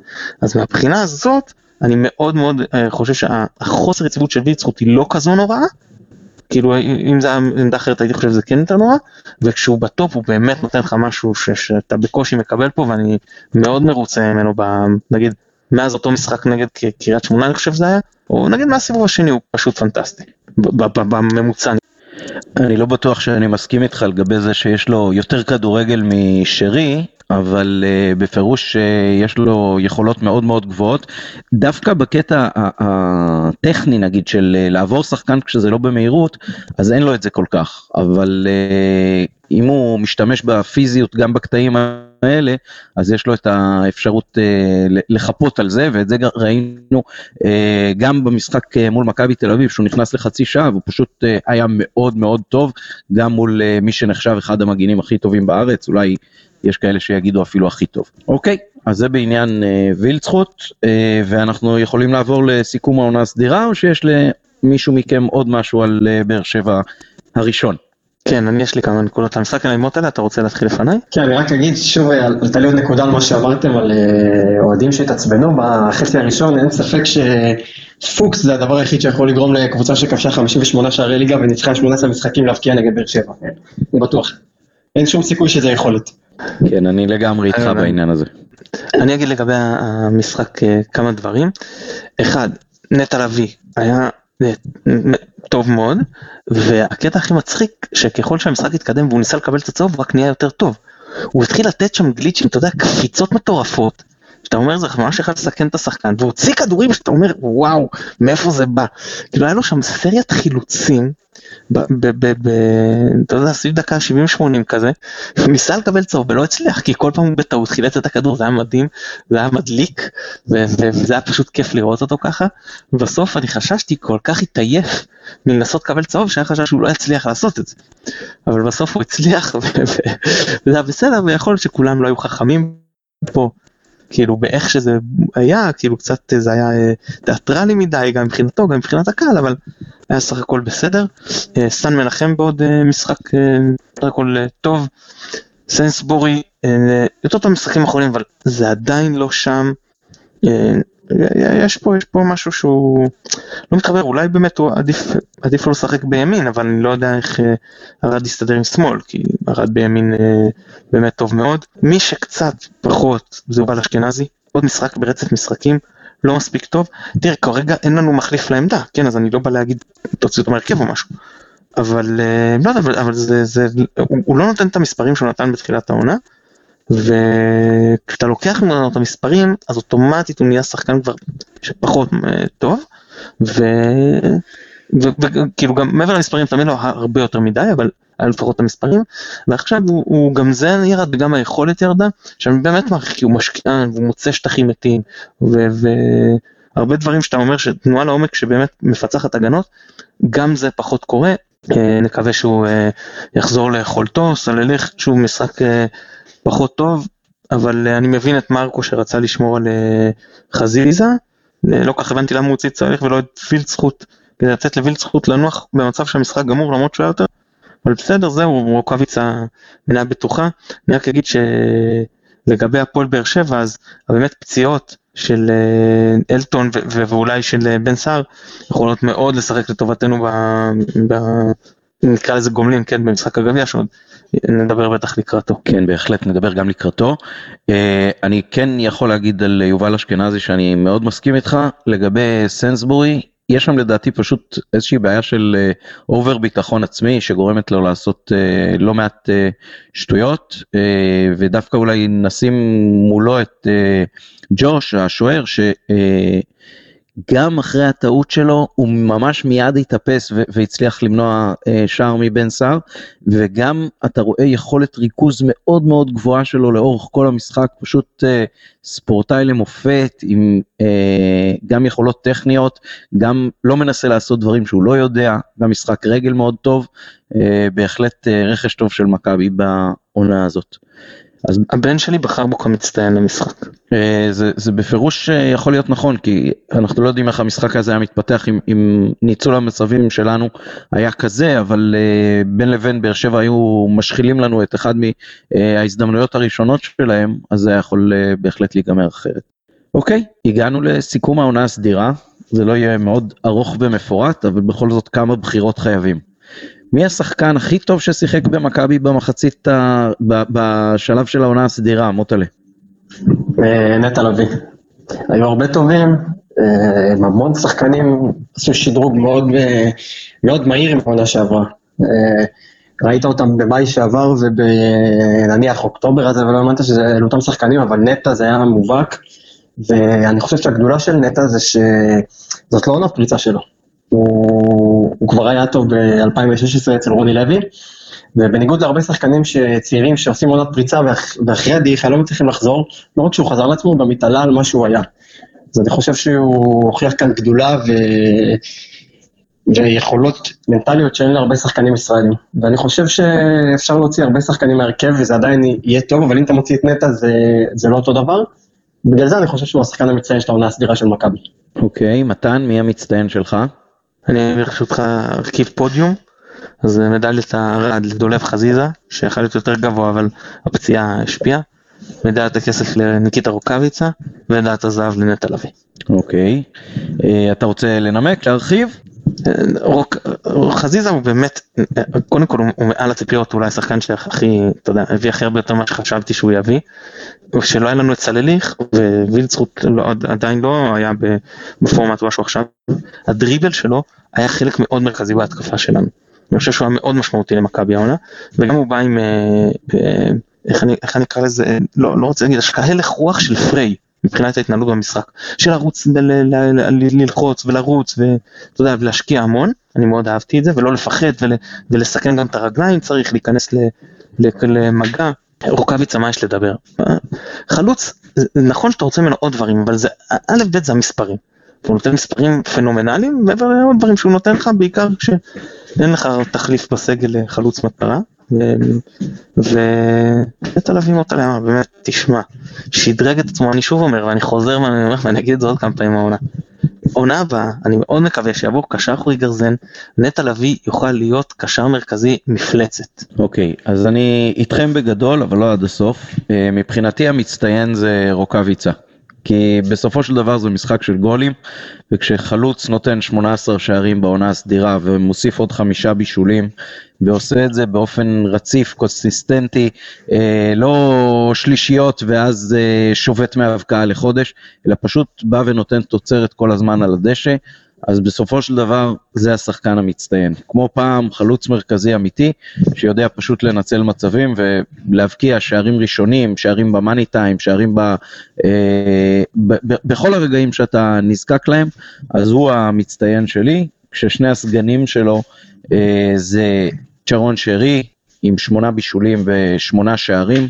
[0.43, 1.53] אז מהבחינה הזאת
[1.83, 2.57] אני מאוד מאוד
[2.91, 5.67] חושב שהחוסר יציבות של ויצחוט היא לא כזו נוראה
[6.51, 8.97] כאילו אם זה היה עמדה אחרת הייתי חושב שזה כן יותר נורא,
[9.43, 13.19] וכשהוא בטופ הוא באמת נותן לך משהו ש, שאתה בקושי מקבל פה ואני
[13.55, 14.63] מאוד מרוצה ממנו ב...
[15.11, 15.35] נגיד
[15.73, 16.67] מאז אותו משחק נגד
[16.99, 17.99] קריית שמונה אני חושב שזה היה,
[18.31, 20.25] או נגיד מהסיבוב השני הוא פשוט פנטסטי,
[20.59, 21.73] בממוצע.
[22.57, 28.19] אני לא בטוח שאני מסכים איתך לגבי זה שיש לו יותר כדורגל משרי, אבל uh,
[28.19, 31.13] בפירוש uh, יש לו יכולות מאוד מאוד גבוהות.
[31.55, 36.39] דווקא בקטע הטכני נגיד של uh, לעבור שחקן כשזה לא במהירות,
[36.79, 41.77] אז אין לו את זה כל כך, אבל uh, אם הוא משתמש בפיזיות גם בקטעים
[42.23, 42.55] האלה,
[42.97, 47.03] אז יש לו את האפשרות uh, לחפות על זה, ואת זה ראינו
[47.45, 47.47] uh,
[47.97, 51.67] גם במשחק uh, מול מכבי תל אביב, שהוא נכנס לחצי שעה, והוא פשוט uh, היה
[51.69, 52.73] מאוד מאוד טוב,
[53.13, 56.17] גם מול uh, מי שנחשב אחד המגינים הכי טובים בארץ, אולי
[56.67, 58.11] יש כאלה שיגידו אפילו הכי טוב.
[58.29, 58.57] אוקיי,
[58.87, 64.03] אז זה בעניין אה, וילצחוט, אה, ואנחנו יכולים לעבור לסיכום העונה הסדירה, או שיש
[64.63, 66.81] למישהו מכם עוד משהו על אה, באר שבע
[67.35, 67.77] הראשון?
[68.29, 70.99] כן, אני יש לי כמה נקודות למשחק על האימות האלה, אתה רוצה להתחיל לפניי?
[71.11, 72.11] כן, אני רק אגיד שוב,
[72.43, 77.03] עלתה לי עוד נקודה על מה שאמרתם על אה, אוהדים שהתעצבנו בחצי הראשון, אין ספק
[78.01, 82.75] שפוקס זה הדבר היחיד שיכול לגרום לקבוצה שכבשה 58 שערי ליגה וניצחה 18 משחקים להבקיע
[82.75, 83.33] נגד באר שבע,
[83.95, 84.33] אני בטוח.
[84.97, 86.11] אין שום סיכוי שזה יכולת.
[86.71, 88.25] כן, אני לגמרי איתך אה, בעניין הזה.
[88.95, 91.51] אני אגיד לגבי המשחק אה, כמה דברים.
[92.21, 92.49] אחד,
[92.91, 94.09] נטע לביא היה
[94.43, 94.53] אה,
[95.49, 95.99] טוב מאוד,
[96.51, 100.51] והקטע הכי מצחיק, שככל שהמשחק התקדם והוא ניסה לקבל את הצהוב, הוא רק נהיה יותר
[100.51, 100.79] טוב.
[101.33, 104.03] הוא התחיל לתת שם גליצ'ים, אתה יודע, קפיצות מטורפות,
[104.47, 107.89] שאתה אומר זה ממש יכול לסכן את השחקן, והוציא כדורים שאתה אומר וואו,
[108.21, 108.87] מאיפה זה בא.
[109.31, 111.13] כאילו היה לו שם סריית חילוצים,
[111.73, 113.99] אתה יודע, סביב דקה
[114.39, 114.91] 70-80 כזה,
[115.49, 118.89] ניסה לקבל צהוב ולא הצליח, כי כל פעם בטעות חילץ את הכדור, זה היה מדהים,
[119.31, 120.11] זה היה מדליק,
[120.49, 122.47] וזה היה פשוט כיף לראות אותו ככה.
[122.93, 125.07] בסוף אני חששתי, כל כך התעייף
[125.47, 127.75] מלנסות לקבל צהוב, שהיה חשש שהוא לא יצליח לעשות את זה.
[128.47, 129.97] אבל בסוף הוא הצליח, וזה
[130.67, 132.75] היה בסדר, ויכול להיות שכולם לא היו חכמים
[133.33, 133.51] פה.
[134.11, 134.99] כאילו באיך שזה
[135.35, 136.93] היה כאילו קצת זה היה אה,
[137.25, 139.55] תיאטרלי מדי גם מבחינתו גם מבחינת הקהל אבל
[140.09, 141.05] היה סך הכל בסדר.
[141.57, 143.59] אה, סן מנחם בעוד אה, משחק אה,
[143.99, 144.89] סך הכל אה, טוב.
[145.69, 149.73] סנסבורי אה, יותר טוב משחקים אחרונים אבל זה עדיין לא שם.
[151.13, 153.09] אה, יש פה יש פה משהו שהוא
[153.73, 154.03] לא מתחבר.
[154.03, 157.55] אולי באמת הוא עדיף עדיף לו לשחק בימין אבל אני לא יודע איך אה,
[158.05, 160.49] ארד יסתדר עם שמאל כי ארד בימין אה,
[160.93, 161.65] באמת טוב מאוד.
[161.83, 165.79] מי שקצת פחות זה יובל אשכנזי עוד משחק ברצף משחקים
[166.25, 166.89] לא מספיק טוב.
[167.21, 169.07] תראה כרגע אין לנו מחליף לעמדה כן?
[169.07, 169.85] אז אני לא בא להגיד
[170.19, 171.09] תוציא אותו מהרכב או משהו.
[171.77, 173.67] אבל אה, לא יודע אבל, אבל זה זה
[173.99, 176.17] הוא, הוא לא נותן את המספרים שהוא נתן בתחילת העונה.
[176.91, 181.15] וכשאתה לוקח ממנו את המספרים אז אוטומטית הוא נהיה שחקן כבר
[181.63, 182.85] שפחות אה, טוב
[184.91, 189.03] וכאילו גם מעבר למספרים תמיד לא הרבה יותר מדי אבל היה לפחות את המספרים
[189.49, 193.91] ועכשיו הוא, הוא גם זה ירד וגם היכולת ירדה שאני באמת מעריך כי הוא משקיען
[193.91, 195.03] והוא מוצא שטחים מתים
[195.41, 199.67] והרבה דברים שאתה אומר שתנועה לעומק שבאמת מפצחת הגנות
[200.31, 201.35] גם זה פחות קורה
[201.77, 202.91] אה, נקווה שהוא אה,
[203.35, 205.53] יחזור ליכולתו סלליך שהוא משחק
[206.47, 207.09] פחות טוב,
[207.51, 210.11] אבל אה, אני מבין את מרקו שרצה לשמור על אה,
[210.55, 211.05] חזיזה,
[211.73, 214.05] אה, לא כך הבנתי למה הוא הוציא צורך ולא את וילצחוט,
[214.39, 217.25] כדי לתת לווילצחוט לנוח במצב שהמשחק גמור למרות שהוא היה יותר,
[217.85, 219.35] אבל בסדר זהו, רוקאביצה
[219.89, 220.49] מנהל בטוחה,
[220.89, 223.79] אני רק אגיד שלגבי הפועל באר שבע אז
[224.09, 225.51] באמת פציעות של
[226.31, 228.23] אלטון ואולי של בן סער
[228.71, 230.29] יכולות מאוד לשחק לטובתנו ב...
[231.09, 231.15] ב...
[232.03, 233.87] נקרא לזה גומלין כן במשחק הגביע שעוד
[234.49, 235.61] נדבר בטח לקראתו.
[235.65, 237.17] כן בהחלט נדבר גם לקראתו.
[237.71, 243.65] אה, אני כן יכול להגיד על יובל אשכנזי שאני מאוד מסכים איתך לגבי סנסבורי יש
[243.65, 245.57] שם לדעתי פשוט איזושהי בעיה של
[246.09, 249.31] אובר uh, ביטחון עצמי שגורמת לו לעשות uh, לא מעט
[249.93, 250.63] שטויות
[251.37, 252.55] ודווקא אולי נשים
[253.09, 253.67] מולו את
[254.53, 255.61] ג'וש השוער ש...
[257.31, 262.79] גם אחרי הטעות שלו הוא ממש מיד התאפס והצליח למנוע אה, שער מבן סער.
[263.27, 267.67] וגם אתה רואה יכולת ריכוז מאוד מאוד גבוהה שלו לאורך כל המשחק.
[267.81, 268.45] פשוט אה,
[268.85, 272.81] ספורטאי למופת עם אה, גם יכולות טכניות
[273.19, 275.37] גם לא מנסה לעשות דברים שהוא לא יודע.
[275.61, 276.89] גם משחק רגל מאוד טוב
[277.75, 280.77] בהחלט רכש טוב של מכבי בעונה הזאת.
[281.49, 283.67] אז הבן שלי בחר בו כמצטיין למשחק.
[283.93, 287.91] אה, זה, זה בפירוש אה, יכול להיות נכון כי אנחנו לא יודעים איך המשחק הזה
[287.91, 290.49] היה מתפתח אם, אם ניצול המצבים שלנו
[290.93, 294.95] היה כזה אבל אה, בין לבין באר שבע היו משחילים לנו את אחד
[295.55, 299.43] מההזדמנויות הראשונות שלהם אז זה יכול בהחלט להיגמר אחרת.
[299.95, 302.13] אוקיי הגענו לסיכום העונה הסדירה
[302.51, 306.37] זה לא יהיה מאוד ארוך ומפורט אבל בכל זאת כמה בחירות חייבים.
[306.93, 310.11] מי השחקן הכי טוב ששיחק במכבי במחצית, ה...
[310.21, 312.45] בשלב של העונה הסדירה, מוטלה?
[313.65, 314.47] אה, נטע לביא.
[315.29, 316.17] היו הרבה טובים,
[316.59, 319.91] אה, המון שחקנים עשו שדרוג מאוד, אה,
[320.45, 321.65] מאוד מהיר עם העונה שעברה.
[323.03, 328.45] ראית אותם במאי שעבר ובנניח אוקטובר הזה ולא האמנת שזה אותם שחקנים, אבל נטע זה
[328.45, 329.19] היה מובהק,
[329.89, 333.61] ואני חושב שהגדולה של נטע זה שזאת לא עונה פריצה שלו.
[334.09, 337.59] הוא, הוא כבר היה טוב ב-2016 אצל רוני לוי,
[338.37, 339.43] ובניגוד להרבה שחקנים
[339.81, 341.01] צעירים שעושים עונת פריצה
[341.47, 344.65] ואחרי הדעיכה לא מצליחים לחזור, לא רק שהוא חזר לעצמו, הוא גם התעלה על מה
[344.65, 345.01] שהוא היה.
[345.75, 347.79] אז אני חושב שהוא הוכיח כאן גדולה,
[349.67, 352.33] ויכולות מנטליות שאין להרבה שחקנים ישראלים.
[352.63, 356.77] ואני חושב שאפשר להוציא הרבה שחקנים מהרכב וזה עדיין יהיה טוב, אבל אם אתה מוציא
[356.77, 357.33] את נטע זה,
[357.75, 358.45] זה לא אותו דבר.
[359.05, 361.39] בגלל זה אני חושב שהוא השחקן המצטיין של העונה הסדירה של מכבי.
[361.77, 363.57] אוקיי, מתן, מי המצטיין שלך?
[364.29, 366.15] אני ברשותך ארכיב פודיום,
[366.83, 370.29] אז מדליית הארד לדולב חזיזה, שיכול להיות יותר גבוה אבל
[370.67, 371.61] הפציעה השפיעה,
[372.25, 374.11] מדליית הכסף לניקיטה רוקאביצה,
[374.51, 375.71] ומדליית הזהב לנטע לביא.
[376.09, 376.63] אוקיי.
[377.25, 379.01] אה, אתה רוצה לנמק, להרחיב?
[379.81, 380.17] רוק,
[380.71, 381.61] חזיזה הוא באמת,
[382.29, 385.87] קודם כל הוא מעל הציפיות, אולי השחקן שהכי, אתה יודע, הביא הכי הרבה יותר ממה
[385.87, 386.81] שחשבתי שהוא יביא.
[387.61, 388.75] שלא היה לנו את סלליך,
[389.29, 391.13] ווילצחוט לא, עדיין לא היה
[391.83, 392.63] בפורמט משהו עכשיו,
[393.27, 394.03] הדריבל שלו
[394.35, 396.07] היה חלק מאוד מרכזי בהתקפה שלנו.
[396.53, 398.17] אני חושב שהוא היה מאוד משמעותי למכבי העונה,
[398.59, 400.31] וגם הוא בא עם, אה, אה,
[400.69, 403.95] איך אני, איך אני אקרא לזה, לא, לא רוצה להגיד, יש הלך רוח של פריי.
[404.27, 406.07] מבחינת ההתנהלות במשחק, של לרוץ,
[407.13, 411.33] ללחוץ ולרוץ ואתה יודע, ולהשקיע המון, אני מאוד אהבתי את זה, ולא לפחד
[411.91, 413.69] ולסכן גם את הרגליים, צריך להיכנס
[414.63, 415.31] למגע,
[415.69, 416.75] רוקאביצה מה יש לדבר,
[417.69, 418.15] חלוץ,
[418.57, 421.37] נכון שאתה רוצה ממנו עוד דברים, אבל זה, א' ב' זה המספרים,
[421.87, 427.85] הוא נותן מספרים פנומנליים, לעוד דברים שהוא נותן לך, בעיקר כשאין לך תחליף בסגל לחלוץ
[427.85, 428.19] מטרה,
[429.57, 432.41] ונטע לביא מוטה למה, באמת, תשמע,
[432.91, 435.79] שדרג את עצמו, אני שוב אומר, ואני חוזר ואני אומר, ואני אגיד את זה עוד
[435.79, 436.37] כמה פעמים העונה.
[437.13, 439.75] עונה הבאה, אני מאוד מקווה שיבוא קשר אחורי גרזן,
[440.19, 443.25] נטע לביא יוכל להיות קשר מרכזי מפלצת.
[443.39, 446.35] אוקיי, okay, אז אני איתכם בגדול, אבל לא עד הסוף.
[446.51, 448.91] אה, מבחינתי המצטיין זה רוקאביצה.
[449.47, 451.53] כי בסופו של דבר זה משחק של גולים,
[452.13, 456.69] וכשחלוץ נותן 18 שערים בעונה הסדירה ומוסיף עוד חמישה בישולים,
[457.21, 459.91] ועושה את זה באופן רציף, קונסיסטנטי,
[460.33, 464.55] אה, לא שלישיות ואז אה, שובת מהאבקעה לחודש,
[464.87, 467.57] אלא פשוט בא ונותן תוצרת כל הזמן על הדשא,
[468.07, 470.55] אז בסופו של דבר זה השחקן המצטיין.
[470.69, 472.53] כמו פעם, חלוץ מרכזי אמיתי,
[472.95, 474.55] שיודע פשוט לנצל מצבים
[475.09, 478.01] ולהבקיע שערים ראשונים, שערים במאני טיים, שערים ב,
[478.65, 481.89] אה, ב, ב, בכל הרגעים שאתה נזקק להם,
[482.35, 485.43] אז הוא המצטיין שלי, כששני הסגנים שלו
[485.93, 486.89] אה, זה
[487.27, 488.03] צ'רון שרי,
[488.43, 490.69] עם שמונה בישולים ושמונה שערים.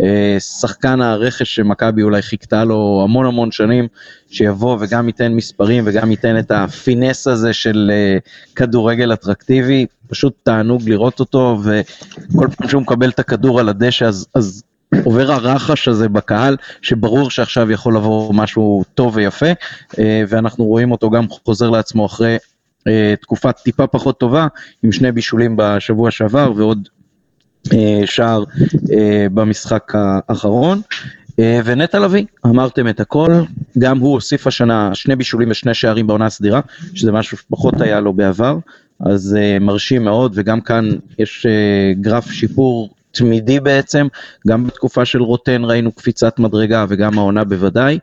[0.00, 3.88] אה, שחקן הרכש שמכבי אולי חיכתה לו המון המון שנים,
[4.30, 8.18] שיבוא וגם ייתן מספרים וגם ייתן את הפינס הזה של אה,
[8.56, 14.26] כדורגל אטרקטיבי, פשוט תענוג לראות אותו, וכל פעם שהוא מקבל את הכדור על הדשא אז,
[14.34, 14.62] אז
[15.04, 19.50] עובר הרחש הזה בקהל, שברור שעכשיו יכול לבוא משהו טוב ויפה,
[19.98, 22.36] אה, ואנחנו רואים אותו גם חוזר לעצמו אחרי
[23.20, 24.46] תקופה טיפה פחות טובה,
[24.82, 26.88] עם שני בישולים בשבוע שעבר ועוד
[28.04, 28.44] שער
[28.92, 30.80] אה, במשחק האחרון.
[31.38, 33.32] אה, ונטע לביא, אמרתם את הכל,
[33.78, 36.60] גם הוא הוסיף השנה שני בישולים ושני שערים בעונה הסדירה,
[36.94, 38.58] שזה משהו שפחות היה לו בעבר,
[39.00, 41.46] אז מרשים מאוד, וגם כאן יש
[42.00, 44.06] גרף שיפור תמידי בעצם,
[44.46, 47.98] גם בתקופה של רוטן ראינו קפיצת מדרגה וגם העונה בוודאי,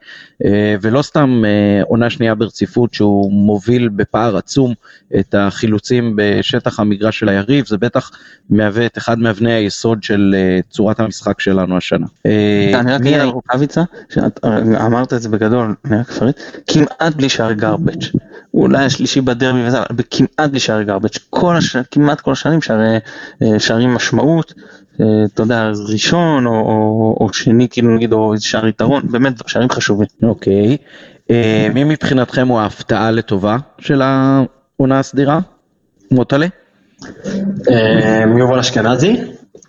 [0.45, 4.73] אה, ולא סתם אה, עונה שנייה ברציפות שהוא מוביל בפער עצום
[5.19, 8.11] את החילוצים בשטח המגרש של היריב, זה בטח
[8.49, 12.05] מהווה את אחד מאבני היסוד של אה, צורת המשחק שלנו השנה.
[12.25, 13.83] אני רק אגיד על רוקאביצה,
[14.85, 18.03] אמרת את זה בגדול, אני רק אפרט, כמעט בלי שערי גרבג'.
[18.53, 21.09] אולי השלישי בדרבי וזה, אבל כמעט בלי שערי גרבג',
[21.91, 22.59] כמעט כל השנים
[23.57, 24.53] שערים משמעות,
[24.95, 29.69] אתה יודע, ראשון או, או, או שני, כאילו נגיד, או איזה שער יתרון, באמת שערים
[29.69, 30.07] חשובים.
[30.23, 30.77] אוקיי.
[31.31, 35.39] אה, מי מבחינתכם הוא ההפתעה לטובה של העונה הסדירה?
[36.11, 36.47] מוטלה?
[37.69, 39.15] אה, יובל אשכנזי,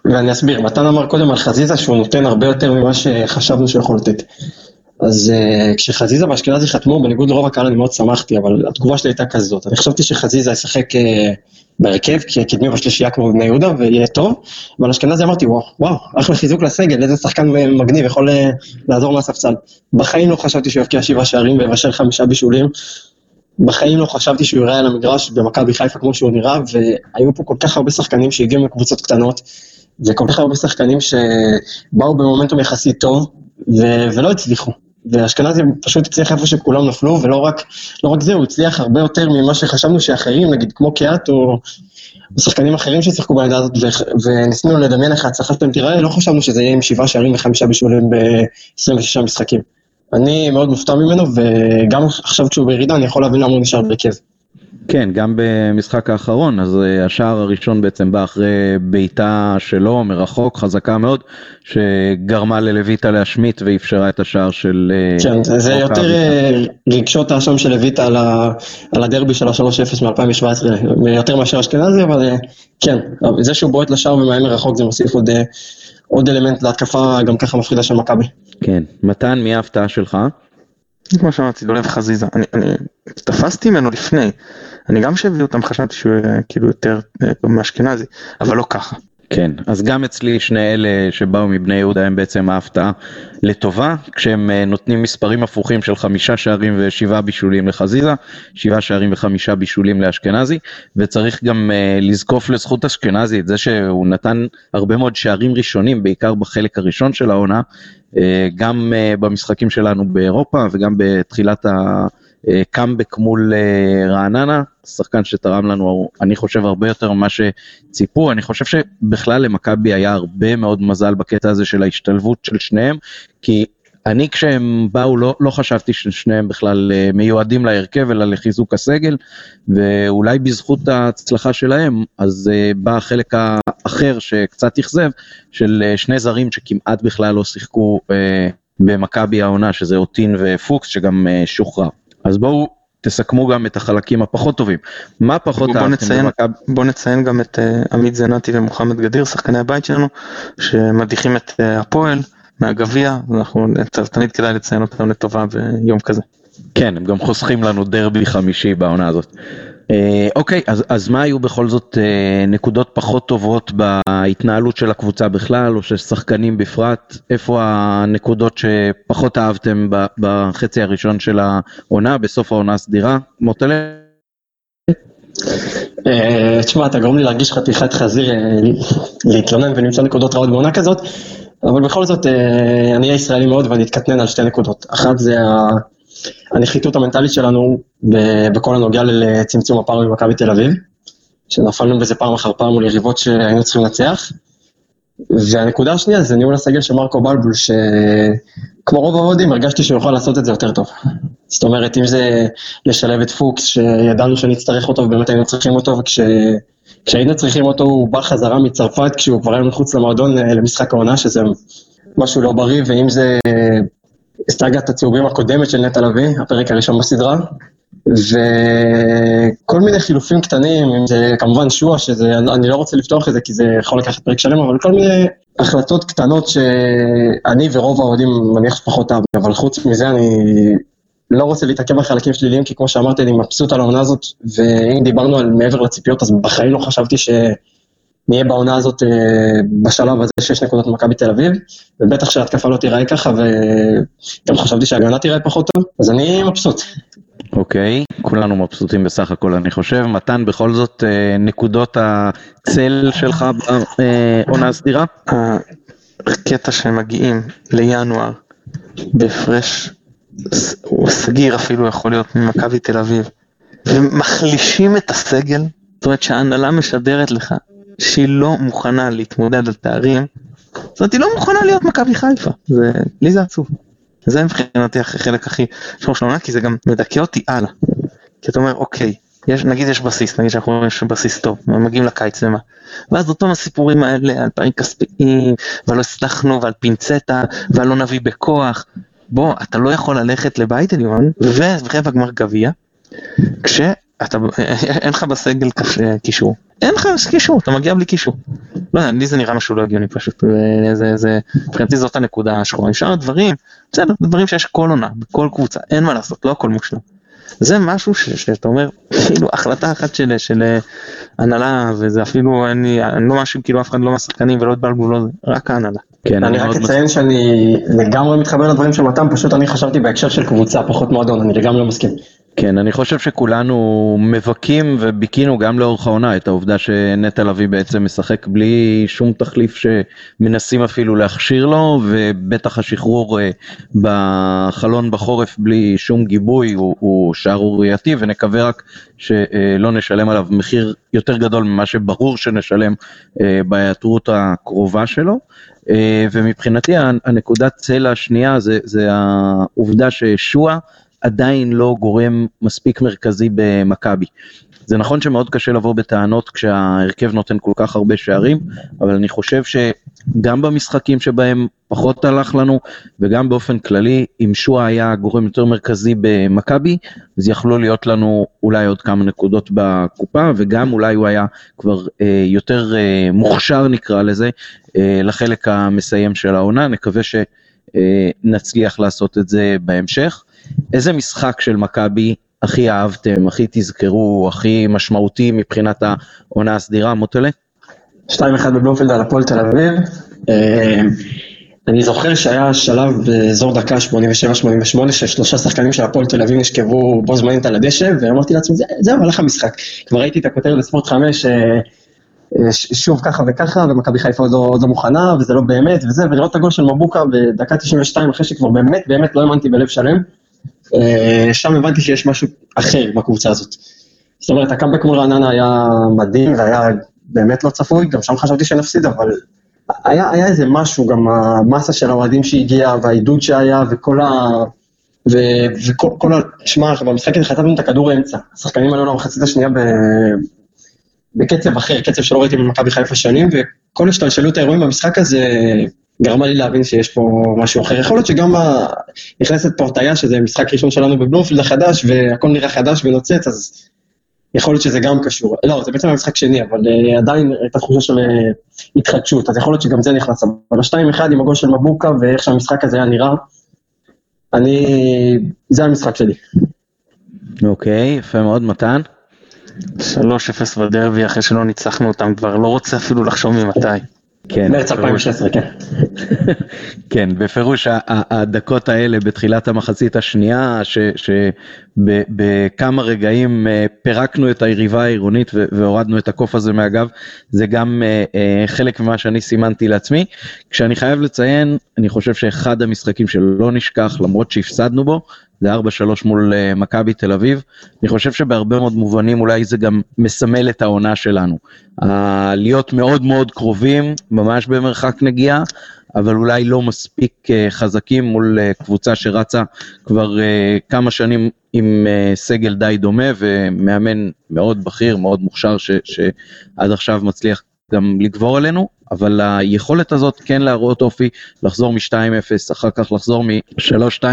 [0.05, 3.97] ואני אסביר, מתן אמר קודם על חזיזה שהוא נותן הרבה יותר ממה שחשבנו שהוא יכול
[3.97, 4.23] לתת.
[5.01, 9.27] אז uh, כשחזיזה ואשכנזי חתמו, בניגוד לרוב הקהל אני מאוד שמחתי, אבל התגובה שלי הייתה
[9.27, 9.67] כזאת.
[9.67, 10.99] אני חשבתי שחזיזה ישחק uh,
[11.81, 14.41] בהרכב, כי הקדמי בשלישייה כמו בבני יהודה, ויהיה טוב,
[14.81, 18.33] אבל אשכנזי אמרתי, וואו, וואו, אחלה חיזוק לסגל, איזה שחקן מגניב, יכול uh,
[18.89, 19.55] לעזור מהספסל.
[19.93, 22.67] בחיים לא חשבתי שהוא יבקיע שבעה שערים ויבשל חמישה בישולים.
[23.59, 27.57] בחיים לא חשבתי שהוא יראה על המגרש במכבי חיפה כמו שהוא נראה, והיו פה כל
[27.61, 29.43] כך הרבה שחקנים שהגיעו מקבוצות קטנות,
[30.07, 33.27] וכל כך הרבה שחקנים שבאו במומנטום יחסית טוב,
[33.69, 34.73] ו- ולא הצליחו.
[35.13, 37.65] ואשכנזי פשוט הצליח איפה שכולם נפלו, ולא רק,
[38.05, 41.61] לא רק זה, הוא הצליח הרבה יותר ממה שחשבנו שאחרים, נגיד כמו קיאט או
[42.39, 43.73] שחקנים אחרים ששיחקו בעמדה הזאת,
[44.25, 48.11] וניסינו לדמיין איך ההצלחה שלהם תיראה, לא חשבנו שזה יהיה עם שבעה שערים וחמישה בישולים
[48.11, 49.61] ב-26 משחקים.
[50.13, 54.11] אני מאוד מופתע ממנו, וגם עכשיו כשהוא בירידה, אני יכול להבין למה הוא נשאר בהרכב.
[54.89, 60.99] כן, גם במשחק האחרון, אז אה, השער הראשון בעצם בא אחרי בעיטה שלו מרחוק, חזקה
[60.99, 61.21] מאוד,
[61.65, 64.93] שגרמה ללויטה להשמיט ואפשרה את השער של...
[64.95, 68.53] אה, כן, זה יותר אה, רגשות האשם של לויטה על, ה,
[68.93, 70.67] על הדרבי של ה-3-0 מ-2017,
[71.09, 72.31] יותר מאשר אשכנזי, אבל
[72.81, 72.99] כן,
[73.41, 75.31] זה שהוא בועט לשער ומאיים מרחוק זה מוסיף עוד,
[76.09, 78.25] עוד אלמנט להתקפה גם ככה מפחידה של מכבי.
[78.61, 80.19] כן, מתן, מי ההפתעה שלך?
[81.19, 82.75] כמו שאמרתי, דולב חזיזה, אני, אני
[83.15, 84.31] תפסתי ממנו לפני,
[84.89, 86.13] אני גם כשהביאו אותם חשבתי שהוא
[86.49, 87.01] כאילו יותר
[87.45, 88.05] מאשכנזי,
[88.41, 88.97] אבל לא ככה.
[89.31, 92.93] כן, אז גם אצלי שני אלה שבאו מבני יהודה הם בעצם ההפתעה
[93.43, 98.15] לטובה, כשהם אה, נותנים מספרים הפוכים של חמישה שערים ושבעה בישולים לחזיזה,
[98.55, 100.59] שבעה שערים וחמישה בישולים לאשכנזי,
[100.97, 106.35] וצריך גם uh, לזקוף לזכות אשכנזי את זה שהוא נתן הרבה מאוד שערים ראשונים, בעיקר
[106.35, 107.61] בחלק הראשון של העונה,
[108.15, 108.19] uh,
[108.55, 112.07] גם uh, במשחקים שלנו באירופה וגם בתחילת ה...
[112.71, 113.53] קאמבק מול
[114.09, 118.33] רעננה, שחקן שתרם לנו, אני חושב, הרבה יותר ממה שציפו.
[118.33, 122.97] אני חושב שבכלל למכבי היה הרבה מאוד מזל בקטע הזה של ההשתלבות של שניהם,
[123.43, 123.67] כי
[124.07, 129.17] אני כשהם באו לא, לא חשבתי ששניהם בכלל אה, מיועדים להרכב אלא לחיזוק הסגל
[129.69, 135.11] ואולי בזכות ההצלחה שלהם אז בא החלק האחר שקצת אכזב
[135.51, 138.01] של שני זרים שכמעט בכלל לא שיחקו
[138.81, 141.89] במכבי העונה שזה אוטין ופוקס שגם שוחרר.
[142.27, 142.69] אז בואו
[143.01, 144.79] תסכמו גם את החלקים הפחות טובים.
[145.21, 146.53] מה פחות אהבתם במכבי?
[146.69, 150.09] בוא נציין גם את uh, עמית זנתי ומוחמד גדיר, שחקני הבית שלנו,
[150.61, 152.19] שמדיחים את uh, הפועל
[152.61, 153.67] מהגביע, אנחנו
[154.13, 156.23] תמיד כדאי לציין אותם לטובה ביום כזה.
[156.75, 159.37] כן, הם גם חוסכים לנו דרבי חמישי בעונה הזאת.
[159.91, 165.29] אה, אוקיי, אז, אז מה היו בכל זאת אה, נקודות פחות טובות בהתנהלות של הקבוצה
[165.29, 167.17] בכלל, או של שחקנים בפרט?
[167.31, 173.19] איפה הנקודות שפחות אהבתם בחצי הראשון של העונה, בסוף העונה הסדירה?
[173.41, 173.75] מוטלה?
[176.07, 178.33] אה, תשמע, אתה גורם לי להרגיש חתיכת חזיר
[179.25, 181.01] להתלונן ולמצוא נקודות רעות בעונה כזאת,
[181.65, 182.27] אבל בכל זאת,
[182.97, 184.87] אני אהיה ישראלי מאוד ואני אתקטנן על שתי נקודות.
[184.91, 185.37] אחת זה
[186.53, 187.81] הנחיתות המנטלית שלנו
[188.55, 190.71] בכל הנוגע לצמצום הפער במכבי תל אביב,
[191.49, 194.33] שנפלנו בזה פעם אחר פעם מול יריבות שהיינו צריכים לנצח.
[195.31, 200.39] והנקודה השנייה זה ניהול הסגל של מרקו בלבול, שכמו רוב האוהדים הרגשתי שהוא יכול לעשות
[200.39, 200.87] את זה יותר טוב.
[201.49, 202.47] זאת אומרת, אם זה
[202.87, 206.21] לשלב את פוקס, שידענו שנצטרך אותו ובאמת היינו צריכים אותו, וכש...
[207.37, 211.41] צריכים אותו הוא בא חזרה מצרפת כשהוא כבר היה מחוץ למועדון אה, למשחק העונה, שזה
[212.19, 213.39] משהו לא בריא, ואם זה
[214.51, 217.37] סאגת הצהובים הקודמת של נטע לביא, הפרק הראשון בסדרה,
[218.07, 223.41] וכל מיני חילופים קטנים, אם זה כמובן שואה, שזה, אני לא רוצה לפתוח את זה
[223.41, 225.27] כי זה יכול לקחת פרק שלם, אבל כל מיני
[225.59, 230.29] החלטות קטנות שאני ורוב האוהדים מניח שפחות אהבנו, אבל חוץ מזה אני
[231.31, 235.39] לא רוצה להתעכב בחלקים שליליים, כי כמו שאמרתי, אני מבסוט על העונה הזאת, ואם דיברנו
[235.39, 237.31] על מעבר לציפיות, אז בחיים לא חשבתי ש...
[238.29, 239.09] נהיה בעונה הזאת אה,
[239.83, 241.53] בשלב הזה שש נקודות ממכבי תל אביב,
[242.01, 246.83] ובטח שההתקפה לא תיראה ככה, וגם חשבתי שההגנה תיראה פחות טוב, אז אני מבסוט.
[247.53, 250.07] אוקיי, okay, כולנו מבסוטים בסך הכל אני חושב.
[250.07, 253.45] מתן, בכל זאת אה, נקודות הצל שלך
[253.99, 255.05] בעונה הסדירה?
[256.27, 258.33] הקטע שהם מגיעים לינואר
[259.13, 259.91] בהפרש
[260.83, 263.31] הוא סגיר אפילו יכול להיות ממכבי תל אביב
[263.89, 265.61] ומחלישים את הסגל,
[265.95, 267.55] זאת אומרת שההנהלה משדרת לך
[267.99, 270.27] שהיא לא מוכנה להתמודד על תארים,
[270.75, 273.69] זאת אומרת היא לא מוכנה להיות מכבי חיפה, זה, לי זה עצוב.
[274.27, 275.67] זה מבחינתי החלק הכי
[275.99, 277.71] שחור של העונה, כי זה גם מדכא אותי הלאה.
[278.43, 279.15] כי אתה אומר, אוקיי,
[279.49, 282.59] יש, נגיד יש בסיס, נגיד שאנחנו רואים שיש בסיס טוב, מגיעים לקיץ ומה.
[283.13, 285.55] ואז פעם הסיפורים האלה על פערים כספיים,
[285.87, 288.87] ועל לא הצלחנו, ועל פינצטה, ועל לא נביא בכוח.
[289.29, 292.71] בוא, אתה לא יכול ללכת לבית עליון, ורבע גמר גביע,
[294.19, 294.39] כשאתה,
[295.03, 295.69] אין לך בסגל
[296.23, 296.55] קישור.
[296.83, 298.37] אין לך קישור, אתה מגיע בלי קישור.
[298.95, 300.45] לא יודע, לי זה נראה משהו לא הגיוני פשוט,
[300.95, 302.93] זה, זה, מבחינתי זאת הנקודה השחורה.
[302.93, 303.55] שאר הדברים,
[303.93, 306.99] בסדר, דברים שיש כל עונה, בכל קבוצה, אין מה לעשות, לא הכל מושלם.
[307.61, 308.89] זה משהו ש, שאתה אומר,
[309.27, 310.79] כאילו החלטה אחת של, של
[311.39, 315.15] הנהלה, וזה אפילו, אני, אני לא מאשים כאילו אף אחד לא מהשחקנים ולא את בלבול,
[315.15, 315.99] לא, רק ההנהלה.
[316.25, 320.47] כן, אני רק אציין שאני לגמרי מתחבר לדברים של מתן, פשוט אני חשבתי בהקשר של
[320.47, 322.11] קבוצה, פחות מועדון, אני לגמרי לא מסכים.
[322.57, 328.47] כן, אני חושב שכולנו מבכים וביקינו גם לאורך העונה את העובדה שנטע לביא בעצם משחק
[328.47, 333.51] בלי שום תחליף שמנסים אפילו להכשיר לו, ובטח השחרור אה,
[334.03, 338.83] בחלון בחורף בלי שום גיבוי הוא, הוא שערורייתי, ונקווה רק
[339.19, 342.95] שלא נשלם עליו מחיר יותר גדול ממה שברור שנשלם
[343.41, 345.39] אה, בהיעתרות הקרובה שלו.
[345.91, 346.93] אה, ומבחינתי
[347.25, 350.79] הנקודת צלע השנייה זה, זה העובדה ששועה
[351.27, 354.27] עדיין לא גורם מספיק מרכזי במכבי.
[354.87, 358.59] זה נכון שמאוד קשה לבוא בטענות כשההרכב נותן כל כך הרבה שערים,
[359.01, 362.81] אבל אני חושב שגם במשחקים שבהם פחות הלך לנו,
[363.21, 366.97] וגם באופן כללי, אם שועה היה גורם יותר מרכזי במכבי,
[367.39, 371.47] אז יכלו להיות לנו אולי עוד כמה נקודות בקופה, וגם אולי הוא היה
[371.79, 374.51] כבר אה, יותר אה, מוכשר נקרא לזה,
[374.97, 377.23] אה, לחלק המסיים של העונה, נקווה
[377.93, 380.45] שנצליח לעשות את זה בהמשך.
[380.93, 387.49] איזה משחק של מכבי הכי אהבתם, הכי תזכרו, הכי משמעותי מבחינת העונה הסדירה, מוטלה?
[388.33, 388.35] 2-1
[388.75, 389.93] בבלומפילד על הפועל תל אביב.
[390.49, 391.03] אה,
[391.89, 397.37] אני זוכר שהיה שלב באזור דקה 87-88 ששלושה שחקנים של הפועל תל אביב נשכבו בו
[397.37, 399.77] זמנית על הדשא ואמרתי לעצמי זהו הלך המשחק.
[400.07, 401.81] כבר ראיתי את הכותרת בספורט 5 אה,
[402.73, 406.57] שוב ככה וככה ומכבי חיפה עוד לא, לא מוכנה וזה לא באמת וזה ולראות את
[406.57, 410.17] הגול של מבוקה בדקה 92 אחרי שכבר באמת באמת לא האמנתי בלב שלם.
[410.95, 413.75] אה, שם הבנתי שיש משהו אחר בקבוצה הזאת.
[414.41, 416.89] זאת אומרת, הקאמבק מול רעננה היה מדהים והיה
[417.25, 419.31] באמת לא צפוי, גם שם חשבתי שנפסיד, אבל
[420.05, 424.49] היה, היה איזה משהו, גם המסה של האוהדים שהגיעה והעידוד שהיה וכל ה...
[425.33, 425.37] ו,
[425.89, 426.37] וכל, כל ה...
[426.65, 428.39] שמע, במשחק הזה חטפנו את הכדור אמצע.
[428.55, 429.79] השחקנים עלו למחצית השנייה ב...
[431.37, 435.49] בקצב אחר, קצב שלא ראיתי במכבי חיפה שנים, וכל השתלשלות האירועים במשחק הזה
[436.23, 438.01] גרמה לי להבין שיש פה משהו אחר.
[438.01, 438.55] יכול להיות שגם.
[439.41, 443.89] נכנסת פה הטעיה, שזה משחק ראשון שלנו בבלומפילד החדש, והכל נראה חדש ונוצץ, אז
[444.55, 445.57] יכול להיות שזה גם קשור.
[445.65, 448.21] לא, זה בעצם המשחק שני, אבל uh, עדיין הייתה תחושה של uh,
[448.97, 450.45] התחדשות, אז יכול להיות שגם זה נכנס.
[450.73, 453.31] אבל השתיים אחד עם הגול של מבוקה, ואיך שהמשחק הזה היה נראה,
[454.55, 454.87] אני...
[455.69, 456.35] זה המשחק שלי.
[457.63, 459.01] אוקיי, okay, יפה מאוד, מתן?
[459.99, 464.07] 3-0 בדרבי אחרי שלא ניצחנו אותם, כבר לא רוצה אפילו לחשוב ממתי.
[464.49, 464.73] כן.
[464.73, 465.61] מרץ 2016, כן.
[467.11, 470.81] כן, בפירוש הדקות האלה בתחילת המחצית השנייה,
[471.97, 477.09] שבכמה רגעים אה, פירקנו את היריבה העירונית והורדנו את הקוף הזה מהגב,
[477.51, 480.25] זה גם אה, אה, חלק ממה שאני סימנתי לעצמי.
[480.71, 485.23] כשאני חייב לציין, אני חושב שאחד המשחקים שלא נשכח, למרות שהפסדנו בו,
[485.61, 485.79] זה 4-3
[486.25, 487.63] מול uh, מכבי תל אביב.
[488.03, 491.59] אני חושב שבהרבה מאוד מובנים אולי זה גם מסמל את העונה שלנו.
[492.57, 495.63] להיות מאוד מאוד קרובים, ממש במרחק נגיעה,
[496.15, 499.63] אבל אולי לא מספיק uh, חזקים מול uh, קבוצה שרצה
[500.05, 500.37] כבר
[500.89, 507.63] כמה שנים עם סגל די דומה ומאמן מאוד בכיר, מאוד מוכשר, ש, שעד עכשיו מצליח
[507.93, 511.29] גם לגבור עלינו, אבל היכולת הזאת כן להראות אופי,
[511.63, 514.25] לחזור מ-2-0, אחר כך לחזור מ-3-2,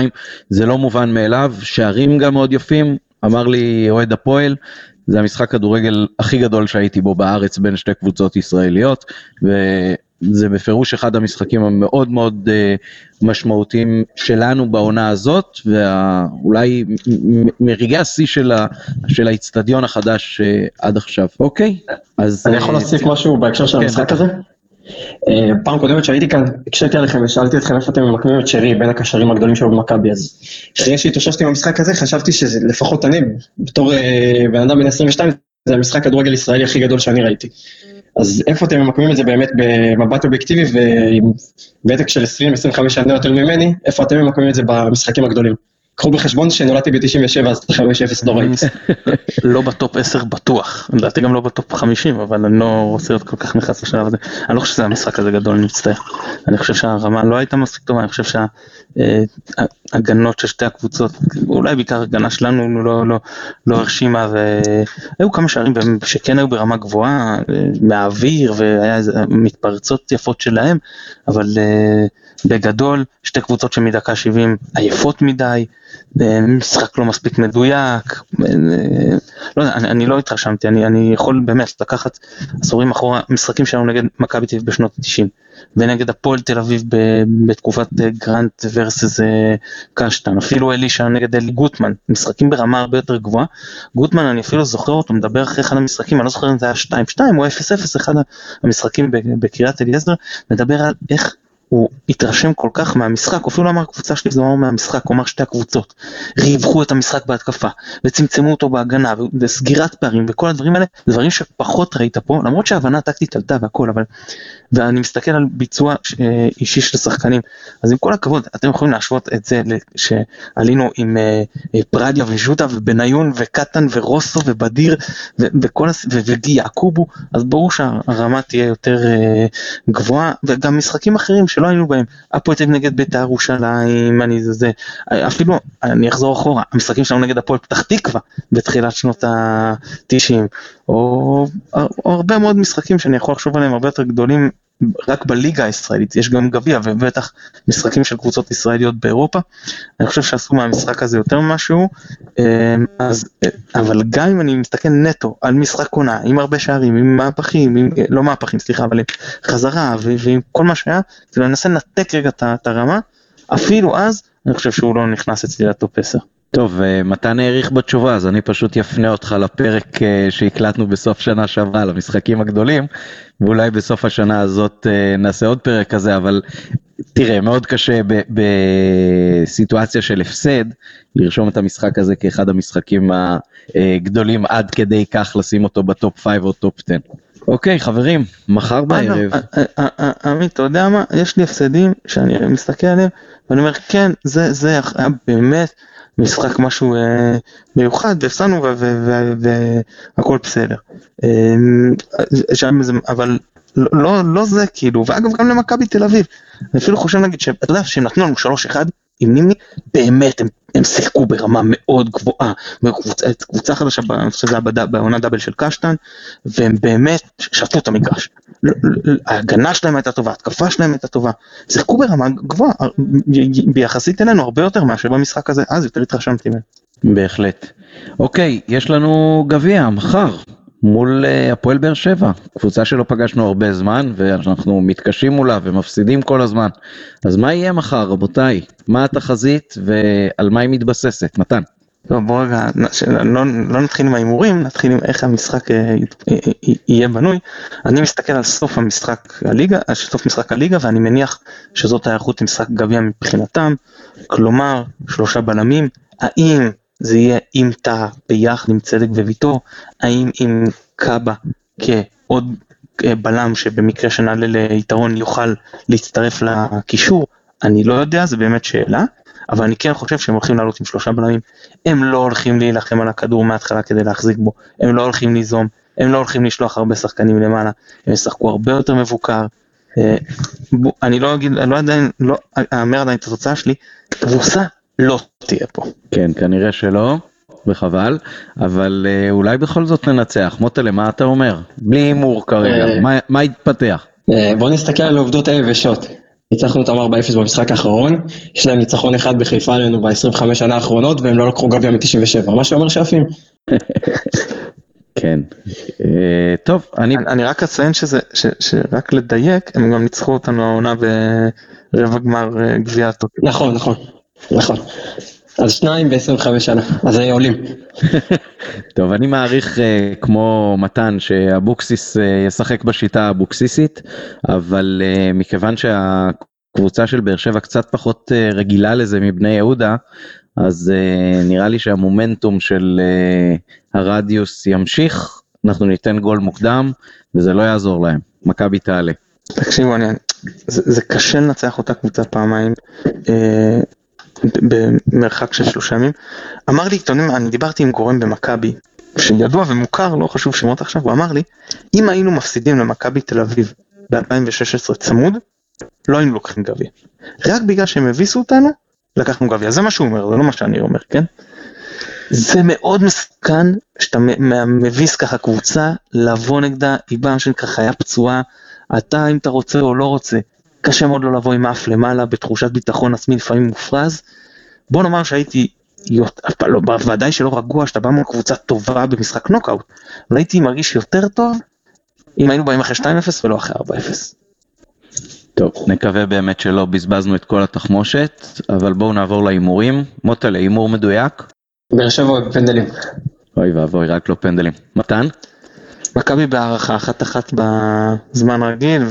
[0.49, 4.55] זה לא מובן מאליו, שערים גם מאוד יפים, אמר לי אוהד הפועל,
[5.07, 9.05] זה המשחק כדורגל הכי גדול שהייתי בו בארץ בין שתי קבוצות ישראליות,
[9.43, 16.85] וזה בפירוש אחד המשחקים המאוד מאוד uh, משמעותיים שלנו בעונה הזאת, ואולי
[17.59, 18.25] מרגעי השיא
[19.07, 21.27] של האיצטדיון החדש uh, עד עכשיו.
[21.39, 21.77] אוקיי,
[22.17, 22.47] אז...
[22.47, 24.25] אני יכול להוסיף משהו בהקשר של כן, המשחק הזה?
[25.29, 28.89] אה, פעם קודמת שהייתי כאן, הקשיתי עליכם ושאלתי אתכם איפה אתם ממקמים את שרי בין
[28.89, 30.39] הקשרים הגדולים שלו במכבי, אז
[30.79, 33.19] אחרי שהתאוששתי במשחק הזה חשבתי שזה לפחות אני,
[33.57, 35.31] בתור אה, בן אדם בן 22,
[35.65, 37.49] זה המשחק כדורגל ישראלי הכי גדול שאני ראיתי.
[38.19, 41.31] אז איפה אתם ממקמים את זה באמת במבט אובייקטיבי ועם
[41.85, 45.72] ותק של 20-25 שנה יותר ממני, איפה אתם ממקמים את זה במשחקים הגדולים?
[45.95, 47.75] קחו בחשבון שנולדתי ב-97 אז 5-0
[48.23, 48.65] לא ראיתי.
[49.43, 53.13] לא ב top 10 בטוח, לדעתי גם לא ב top 50 אבל אני לא רוצה
[53.13, 54.17] להיות כל כך נכנס לשלב הזה.
[54.49, 55.93] אני לא חושב שזה המשחק הזה גדול, אני מצטער.
[56.47, 58.23] אני חושב שהרמה לא הייתה מספיק טובה, אני חושב
[59.93, 61.11] שההגנות של שתי הקבוצות,
[61.47, 63.19] אולי בעיקר הגנה שלנו לא, לא,
[63.67, 65.73] לא הרשימה והיו כמה שערים
[66.05, 67.37] שכן היו ברמה גבוהה
[67.81, 70.77] מהאוויר והיה מתפרצות יפות שלהם,
[71.27, 71.47] אבל
[72.45, 75.65] בגדול שתי קבוצות שמדקה 70 עייפות מדי.
[76.47, 78.21] משחק לא מספיק מדויק,
[79.57, 82.19] לא יודע, אני, אני לא התרשמתי, אני, אני יכול באמת לקחת
[82.61, 85.27] עשורים אחורה משחקים שלנו נגד מכבי תל אביב בשנות ה-90
[85.77, 86.83] ונגד הפועל תל אביב
[87.45, 89.19] בתקופת גרנט ורסס
[89.93, 93.45] קשטן, אפילו אלישע נגד אלי גוטמן, משחקים ברמה הרבה יותר גבוהה,
[93.95, 96.75] גוטמן אני אפילו זוכר אותו מדבר אחרי אחד המשחקים, אני לא זוכר אם זה היה
[96.75, 97.49] 2-2 או 0-0,
[97.97, 98.13] אחד
[98.63, 100.13] המשחקים בקריית אליעזר,
[100.51, 101.35] מדבר על איך
[101.73, 105.15] הוא התרשם כל כך מהמשחק, אפילו לא אמר קבוצה שלי, זה לא אמר מהמשחק, הוא
[105.15, 105.93] אמר שתי הקבוצות.
[106.39, 107.67] ריווחו את המשחק בהתקפה,
[108.05, 113.35] וצמצמו אותו בהגנה, וסגירת פערים, וכל הדברים האלה, דברים שפחות ראית פה, למרות שההבנה הטקטית
[113.35, 114.03] עלתה והכל, אבל...
[114.73, 117.41] ואני מסתכל על ביצוע אה, אישי של שחקנים,
[117.83, 119.61] אז עם כל הכבוד, אתם יכולים להשוות את זה
[119.95, 121.43] שעלינו עם אה,
[121.75, 124.97] אה, פרדיה וז'וטה ובניון וקטן ורוסו ובדיר
[125.39, 128.97] וכל, וגיאקובו, אז ברור שהרמה תהיה יותר
[129.89, 134.43] גבוהה, וגם משחקים אחרים שלא שלא היינו בהם, הפועל תל אביב נגד בית"ר ירושלים, אני
[134.43, 134.71] זה זה,
[135.27, 140.35] אפילו, אני אחזור אחורה, המשחקים שלנו נגד הפועל פתח תקווה בתחילת שנות ה-90,
[140.87, 144.49] או, או הרבה מאוד משחקים שאני יכול לחשוב עליהם הרבה יותר גדולים
[145.07, 147.33] רק בליגה הישראלית, יש גם גביע ובטח
[147.67, 149.39] משחקים של קבוצות ישראליות באירופה,
[149.99, 151.89] אני חושב שעשו מהמשחק הזה יותר ממשהו,
[152.39, 153.25] אמ, אז,
[153.75, 157.89] אבל גם אם אני מסתכל נטו על משחק עונה, עם הרבה שערים, עם מהפכים, עם,
[158.09, 159.05] לא מהפכים סליחה, אבל עם
[159.45, 161.01] חזרה ועם כל מה שהיה,
[161.31, 162.99] כאילו אני מנסה לנתק רגע את הרמה,
[163.47, 166.17] אפילו אז אני חושב שהוא לא נכנס אצלי לטופ 10.
[166.53, 171.47] טוב, אה, מתן העריך בתשובה, אז אני פשוט אפנה אותך לפרק אה, שהקלטנו בסוף שנה
[171.47, 172.87] שעברה, למשחקים הגדולים,
[173.41, 176.41] ואולי בסוף השנה הזאת אה, נעשה עוד פרק כזה, אבל
[177.13, 178.01] תראה, מאוד קשה
[179.45, 180.65] בסיטואציה של הפסד,
[181.15, 183.11] לרשום את המשחק הזה כאחד המשחקים
[183.75, 186.95] הגדולים עד כדי כך לשים אותו ב top 5 או top 10.
[187.47, 189.31] אוקיי, חברים, מחר בערב.
[190.25, 191.03] עמית, אתה יודע מה?
[191.13, 193.09] יש לי הפסדים שאני מסתכל עליהם,
[193.49, 194.81] ואני אומר, כן, זה היה
[195.27, 195.73] באמת...
[196.17, 197.37] משחק משהו אה,
[197.75, 198.63] מיוחד והפסדנו
[200.17, 200.75] והכל בסדר.
[201.23, 201.29] אה,
[202.53, 203.39] שם זה, אבל
[203.75, 206.25] לא, לא, לא זה כאילו, ואגב גם למכבי תל אביב.
[206.61, 208.35] אני אפילו חושב נגיד שאתה יודע שהם נתנו לנו
[208.69, 208.75] 3-1
[209.19, 209.53] עם נימני,
[209.93, 215.51] באמת הם, הם שיחקו ברמה מאוד גבוהה, קבוצה, קבוצה חדשה, שזה היה בעונה דאבל של
[215.55, 215.95] קשטן,
[216.45, 218.29] והם באמת שפטו את המגרש.
[219.27, 221.31] ההגנה שלהם הייתה טובה, ההתקפה שלהם הייתה טובה,
[221.69, 222.73] שיחקו ברמה גבוהה,
[223.65, 226.61] ביחסית אלינו הרבה יותר מאשר במשחק הזה, אז יותר התרשמתי מהם.
[227.03, 227.67] בהחלט.
[228.19, 230.35] אוקיי, יש לנו גביע מחר.
[230.83, 236.41] מול uh, הפועל באר שבע, קבוצה שלא פגשנו הרבה זמן ואנחנו מתקשים מולה ומפסידים כל
[236.41, 236.69] הזמן.
[237.25, 238.61] אז מה יהיה מחר רבותיי?
[238.87, 241.37] מה התחזית ועל מה היא מתבססת?
[241.37, 241.61] מתן.
[242.07, 242.69] טוב בוא רגע,
[243.23, 245.95] לא, לא נתחיל עם ההימורים, נתחיל עם איך המשחק אה,
[246.31, 246.37] אה,
[246.87, 247.39] יהיה בנוי.
[247.85, 251.39] אני מסתכל על סוף המשחק הליגה, סוף משחק הליגה ואני מניח
[251.73, 253.73] שזאת ההיערכות למשחק גביע מבחינתם,
[254.27, 255.89] כלומר שלושה בלמים,
[256.21, 259.61] האם זה יהיה עם טאה ביחד עם צדק וויטור,
[260.01, 261.33] האם עם קאבה
[261.81, 262.55] כעוד
[263.05, 265.53] אה, בלם שבמקרה שנעלה ליתרון יוכל
[265.89, 267.27] להצטרף לקישור,
[267.63, 269.03] אני לא יודע, זה באמת שאלה,
[269.49, 271.39] אבל אני כן חושב שהם הולכים לעלות עם שלושה בלמים,
[271.85, 275.67] הם לא הולכים להילחם על הכדור מההתחלה כדי להחזיק בו, הם לא הולכים ליזום,
[275.97, 277.71] הם לא הולכים לשלוח הרבה שחקנים למעלה,
[278.07, 279.45] הם ישחקו הרבה יותר מבוקר.
[279.97, 280.17] אה,
[281.03, 282.37] אני לא אגיד, אני לא עדיין, לא
[282.73, 283.73] אאמר עדיין את התוצאה שלי,
[284.09, 284.63] תבוסה
[284.99, 285.83] לא תהיה פה.
[286.11, 287.17] כן, כנראה שלא,
[287.67, 288.17] וחבל,
[288.59, 290.57] אבל אה, אולי בכל זאת ננצח.
[290.59, 291.59] מוטלה, מה אתה אומר?
[291.77, 294.05] בלי הימור כרגע, אה, מה יתפתח?
[294.57, 296.07] בוא נסתכל על העובדות היבשות.
[296.53, 296.97] ניצחנו אותם
[297.33, 298.21] 4-0 במשחק האחרון,
[298.55, 302.63] יש להם ניצחון אחד בחיפה עלינו ב-25 שנה האחרונות, והם לא לקחו גביע מ-97, מה
[302.63, 303.25] שאומר שעפים.
[305.19, 305.39] כן,
[306.63, 307.15] טוב, אני...
[307.27, 308.19] אני רק אציין שזה,
[308.59, 310.93] שרק לדייק, הם גם ניצחו אותנו העונה
[311.93, 313.41] ברבע גמר גביע הטוטו.
[313.43, 313.95] נכון, נכון.
[314.51, 314.75] נכון.
[315.57, 317.53] אז שניים ב-25 שנה, אז עולים.
[318.95, 319.81] טוב, אני מעריך uh,
[320.21, 324.01] כמו מתן שאבוקסיס uh, ישחק בשיטה האבוקסיסית,
[324.49, 329.95] אבל uh, מכיוון שהקבוצה של באר שבע קצת פחות uh, רגילה לזה מבני יהודה,
[330.57, 336.91] אז uh, נראה לי שהמומנטום של uh, הרדיוס ימשיך, אנחנו ניתן גול מוקדם,
[337.35, 339.11] וזה לא יעזור להם, מכבי תעלה.
[339.43, 340.05] תקשיבו, אני,
[340.67, 342.73] זה, זה קשה לנצח אותה קבוצה פעמיים.
[344.61, 346.11] במרחק של שלושה ימים.
[346.69, 348.73] אמר לי, יודע, אני דיברתי עם גורם במכבי,
[349.17, 351.43] שידוע ומוכר, לא חשוב שמות עכשיו, הוא אמר לי,
[351.93, 353.73] אם היינו מפסידים למכבי תל אביב
[354.09, 355.33] ב-2016 צמוד,
[356.07, 356.89] לא היינו לוקחים גביע.
[357.45, 358.69] רק בגלל שהם הביסו אותנו,
[359.17, 359.71] לקחנו גביע.
[359.71, 361.23] זה מה שהוא אומר, זה לא מה שאני אומר, כן?
[362.29, 363.67] זה מאוד מסוכן
[363.99, 364.19] שאתה
[364.67, 368.41] מביס ככה קבוצה, לבוא נגדה, היא באה שנקרא חיה פצועה,
[368.97, 370.39] אתה אם אתה רוצה או לא רוצה,
[370.85, 374.21] קשה מאוד לא לבוא עם אף למעלה בתחושת ביטחון עצמי לפעמים מופרז.
[374.91, 375.67] בוא נאמר שהייתי,
[376.67, 379.83] לא, בוודאי שלא רגוע שאתה בא מול קבוצה טובה במשחק נוקאוט,
[380.31, 381.57] אבל הייתי מרגיש יותר טוב
[382.39, 383.05] אם היינו באים אחרי 2-0
[383.43, 383.79] ולא אחרי 4-0.
[385.53, 390.03] טוב, נקווה באמת שלא בזבזנו את כל התחמושת, אבל בואו נעבור להימורים.
[390.23, 391.33] מוטלה, הימור מדויק?
[391.93, 392.85] באר שבע בפנדלים.
[393.57, 394.73] אוי ואבוי, רק לא פנדלים.
[394.95, 395.27] מתן?
[396.15, 399.03] מכבי בהערכה אחת אחת בזמן רגיל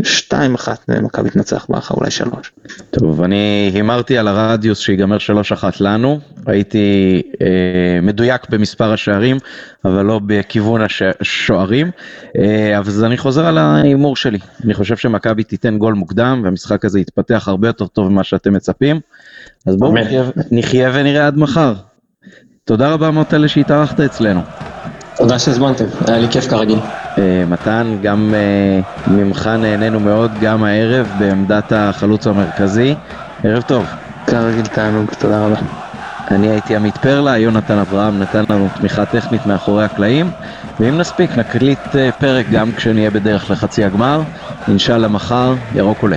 [0.00, 2.52] ושתיים אחת מכבי תנצח בהערכה אולי שלוש.
[2.90, 9.36] טוב אני הימרתי על הרדיוס שיגמר שלוש אחת לנו הייתי אה, מדויק במספר השערים
[9.84, 10.80] אבל לא בכיוון
[11.20, 11.90] השוערים
[12.38, 17.00] אה, אז אני חוזר על ההימור שלי אני חושב שמכבי תיתן גול מוקדם והמשחק הזה
[17.00, 19.00] יתפתח הרבה יותר טוב ממה שאתם מצפים
[19.66, 21.74] אז בואו נחיה, נחיה ונראה עד מחר.
[22.64, 24.40] תודה רבה מוטלה שהתארחת אצלנו.
[25.16, 26.78] תודה שהזמנתם, היה לי כיף כרגיל.
[27.18, 28.80] אה, מתן, גם אה,
[29.14, 32.94] ממך נהנינו מאוד, גם הערב בעמדת החלוץ המרכזי.
[33.44, 33.86] ערב טוב.
[34.26, 35.56] כרגיל תענוג, תודה רבה.
[36.30, 40.30] אני הייתי עמית פרלה, יונתן אברהם נתן לנו תמיכה טכנית מאחורי הקלעים,
[40.80, 44.22] ואם נספיק נקליט אה, פרק גם כשנהיה בדרך לחצי הגמר,
[44.68, 46.16] אינשאללה מחר, ירוק עולה.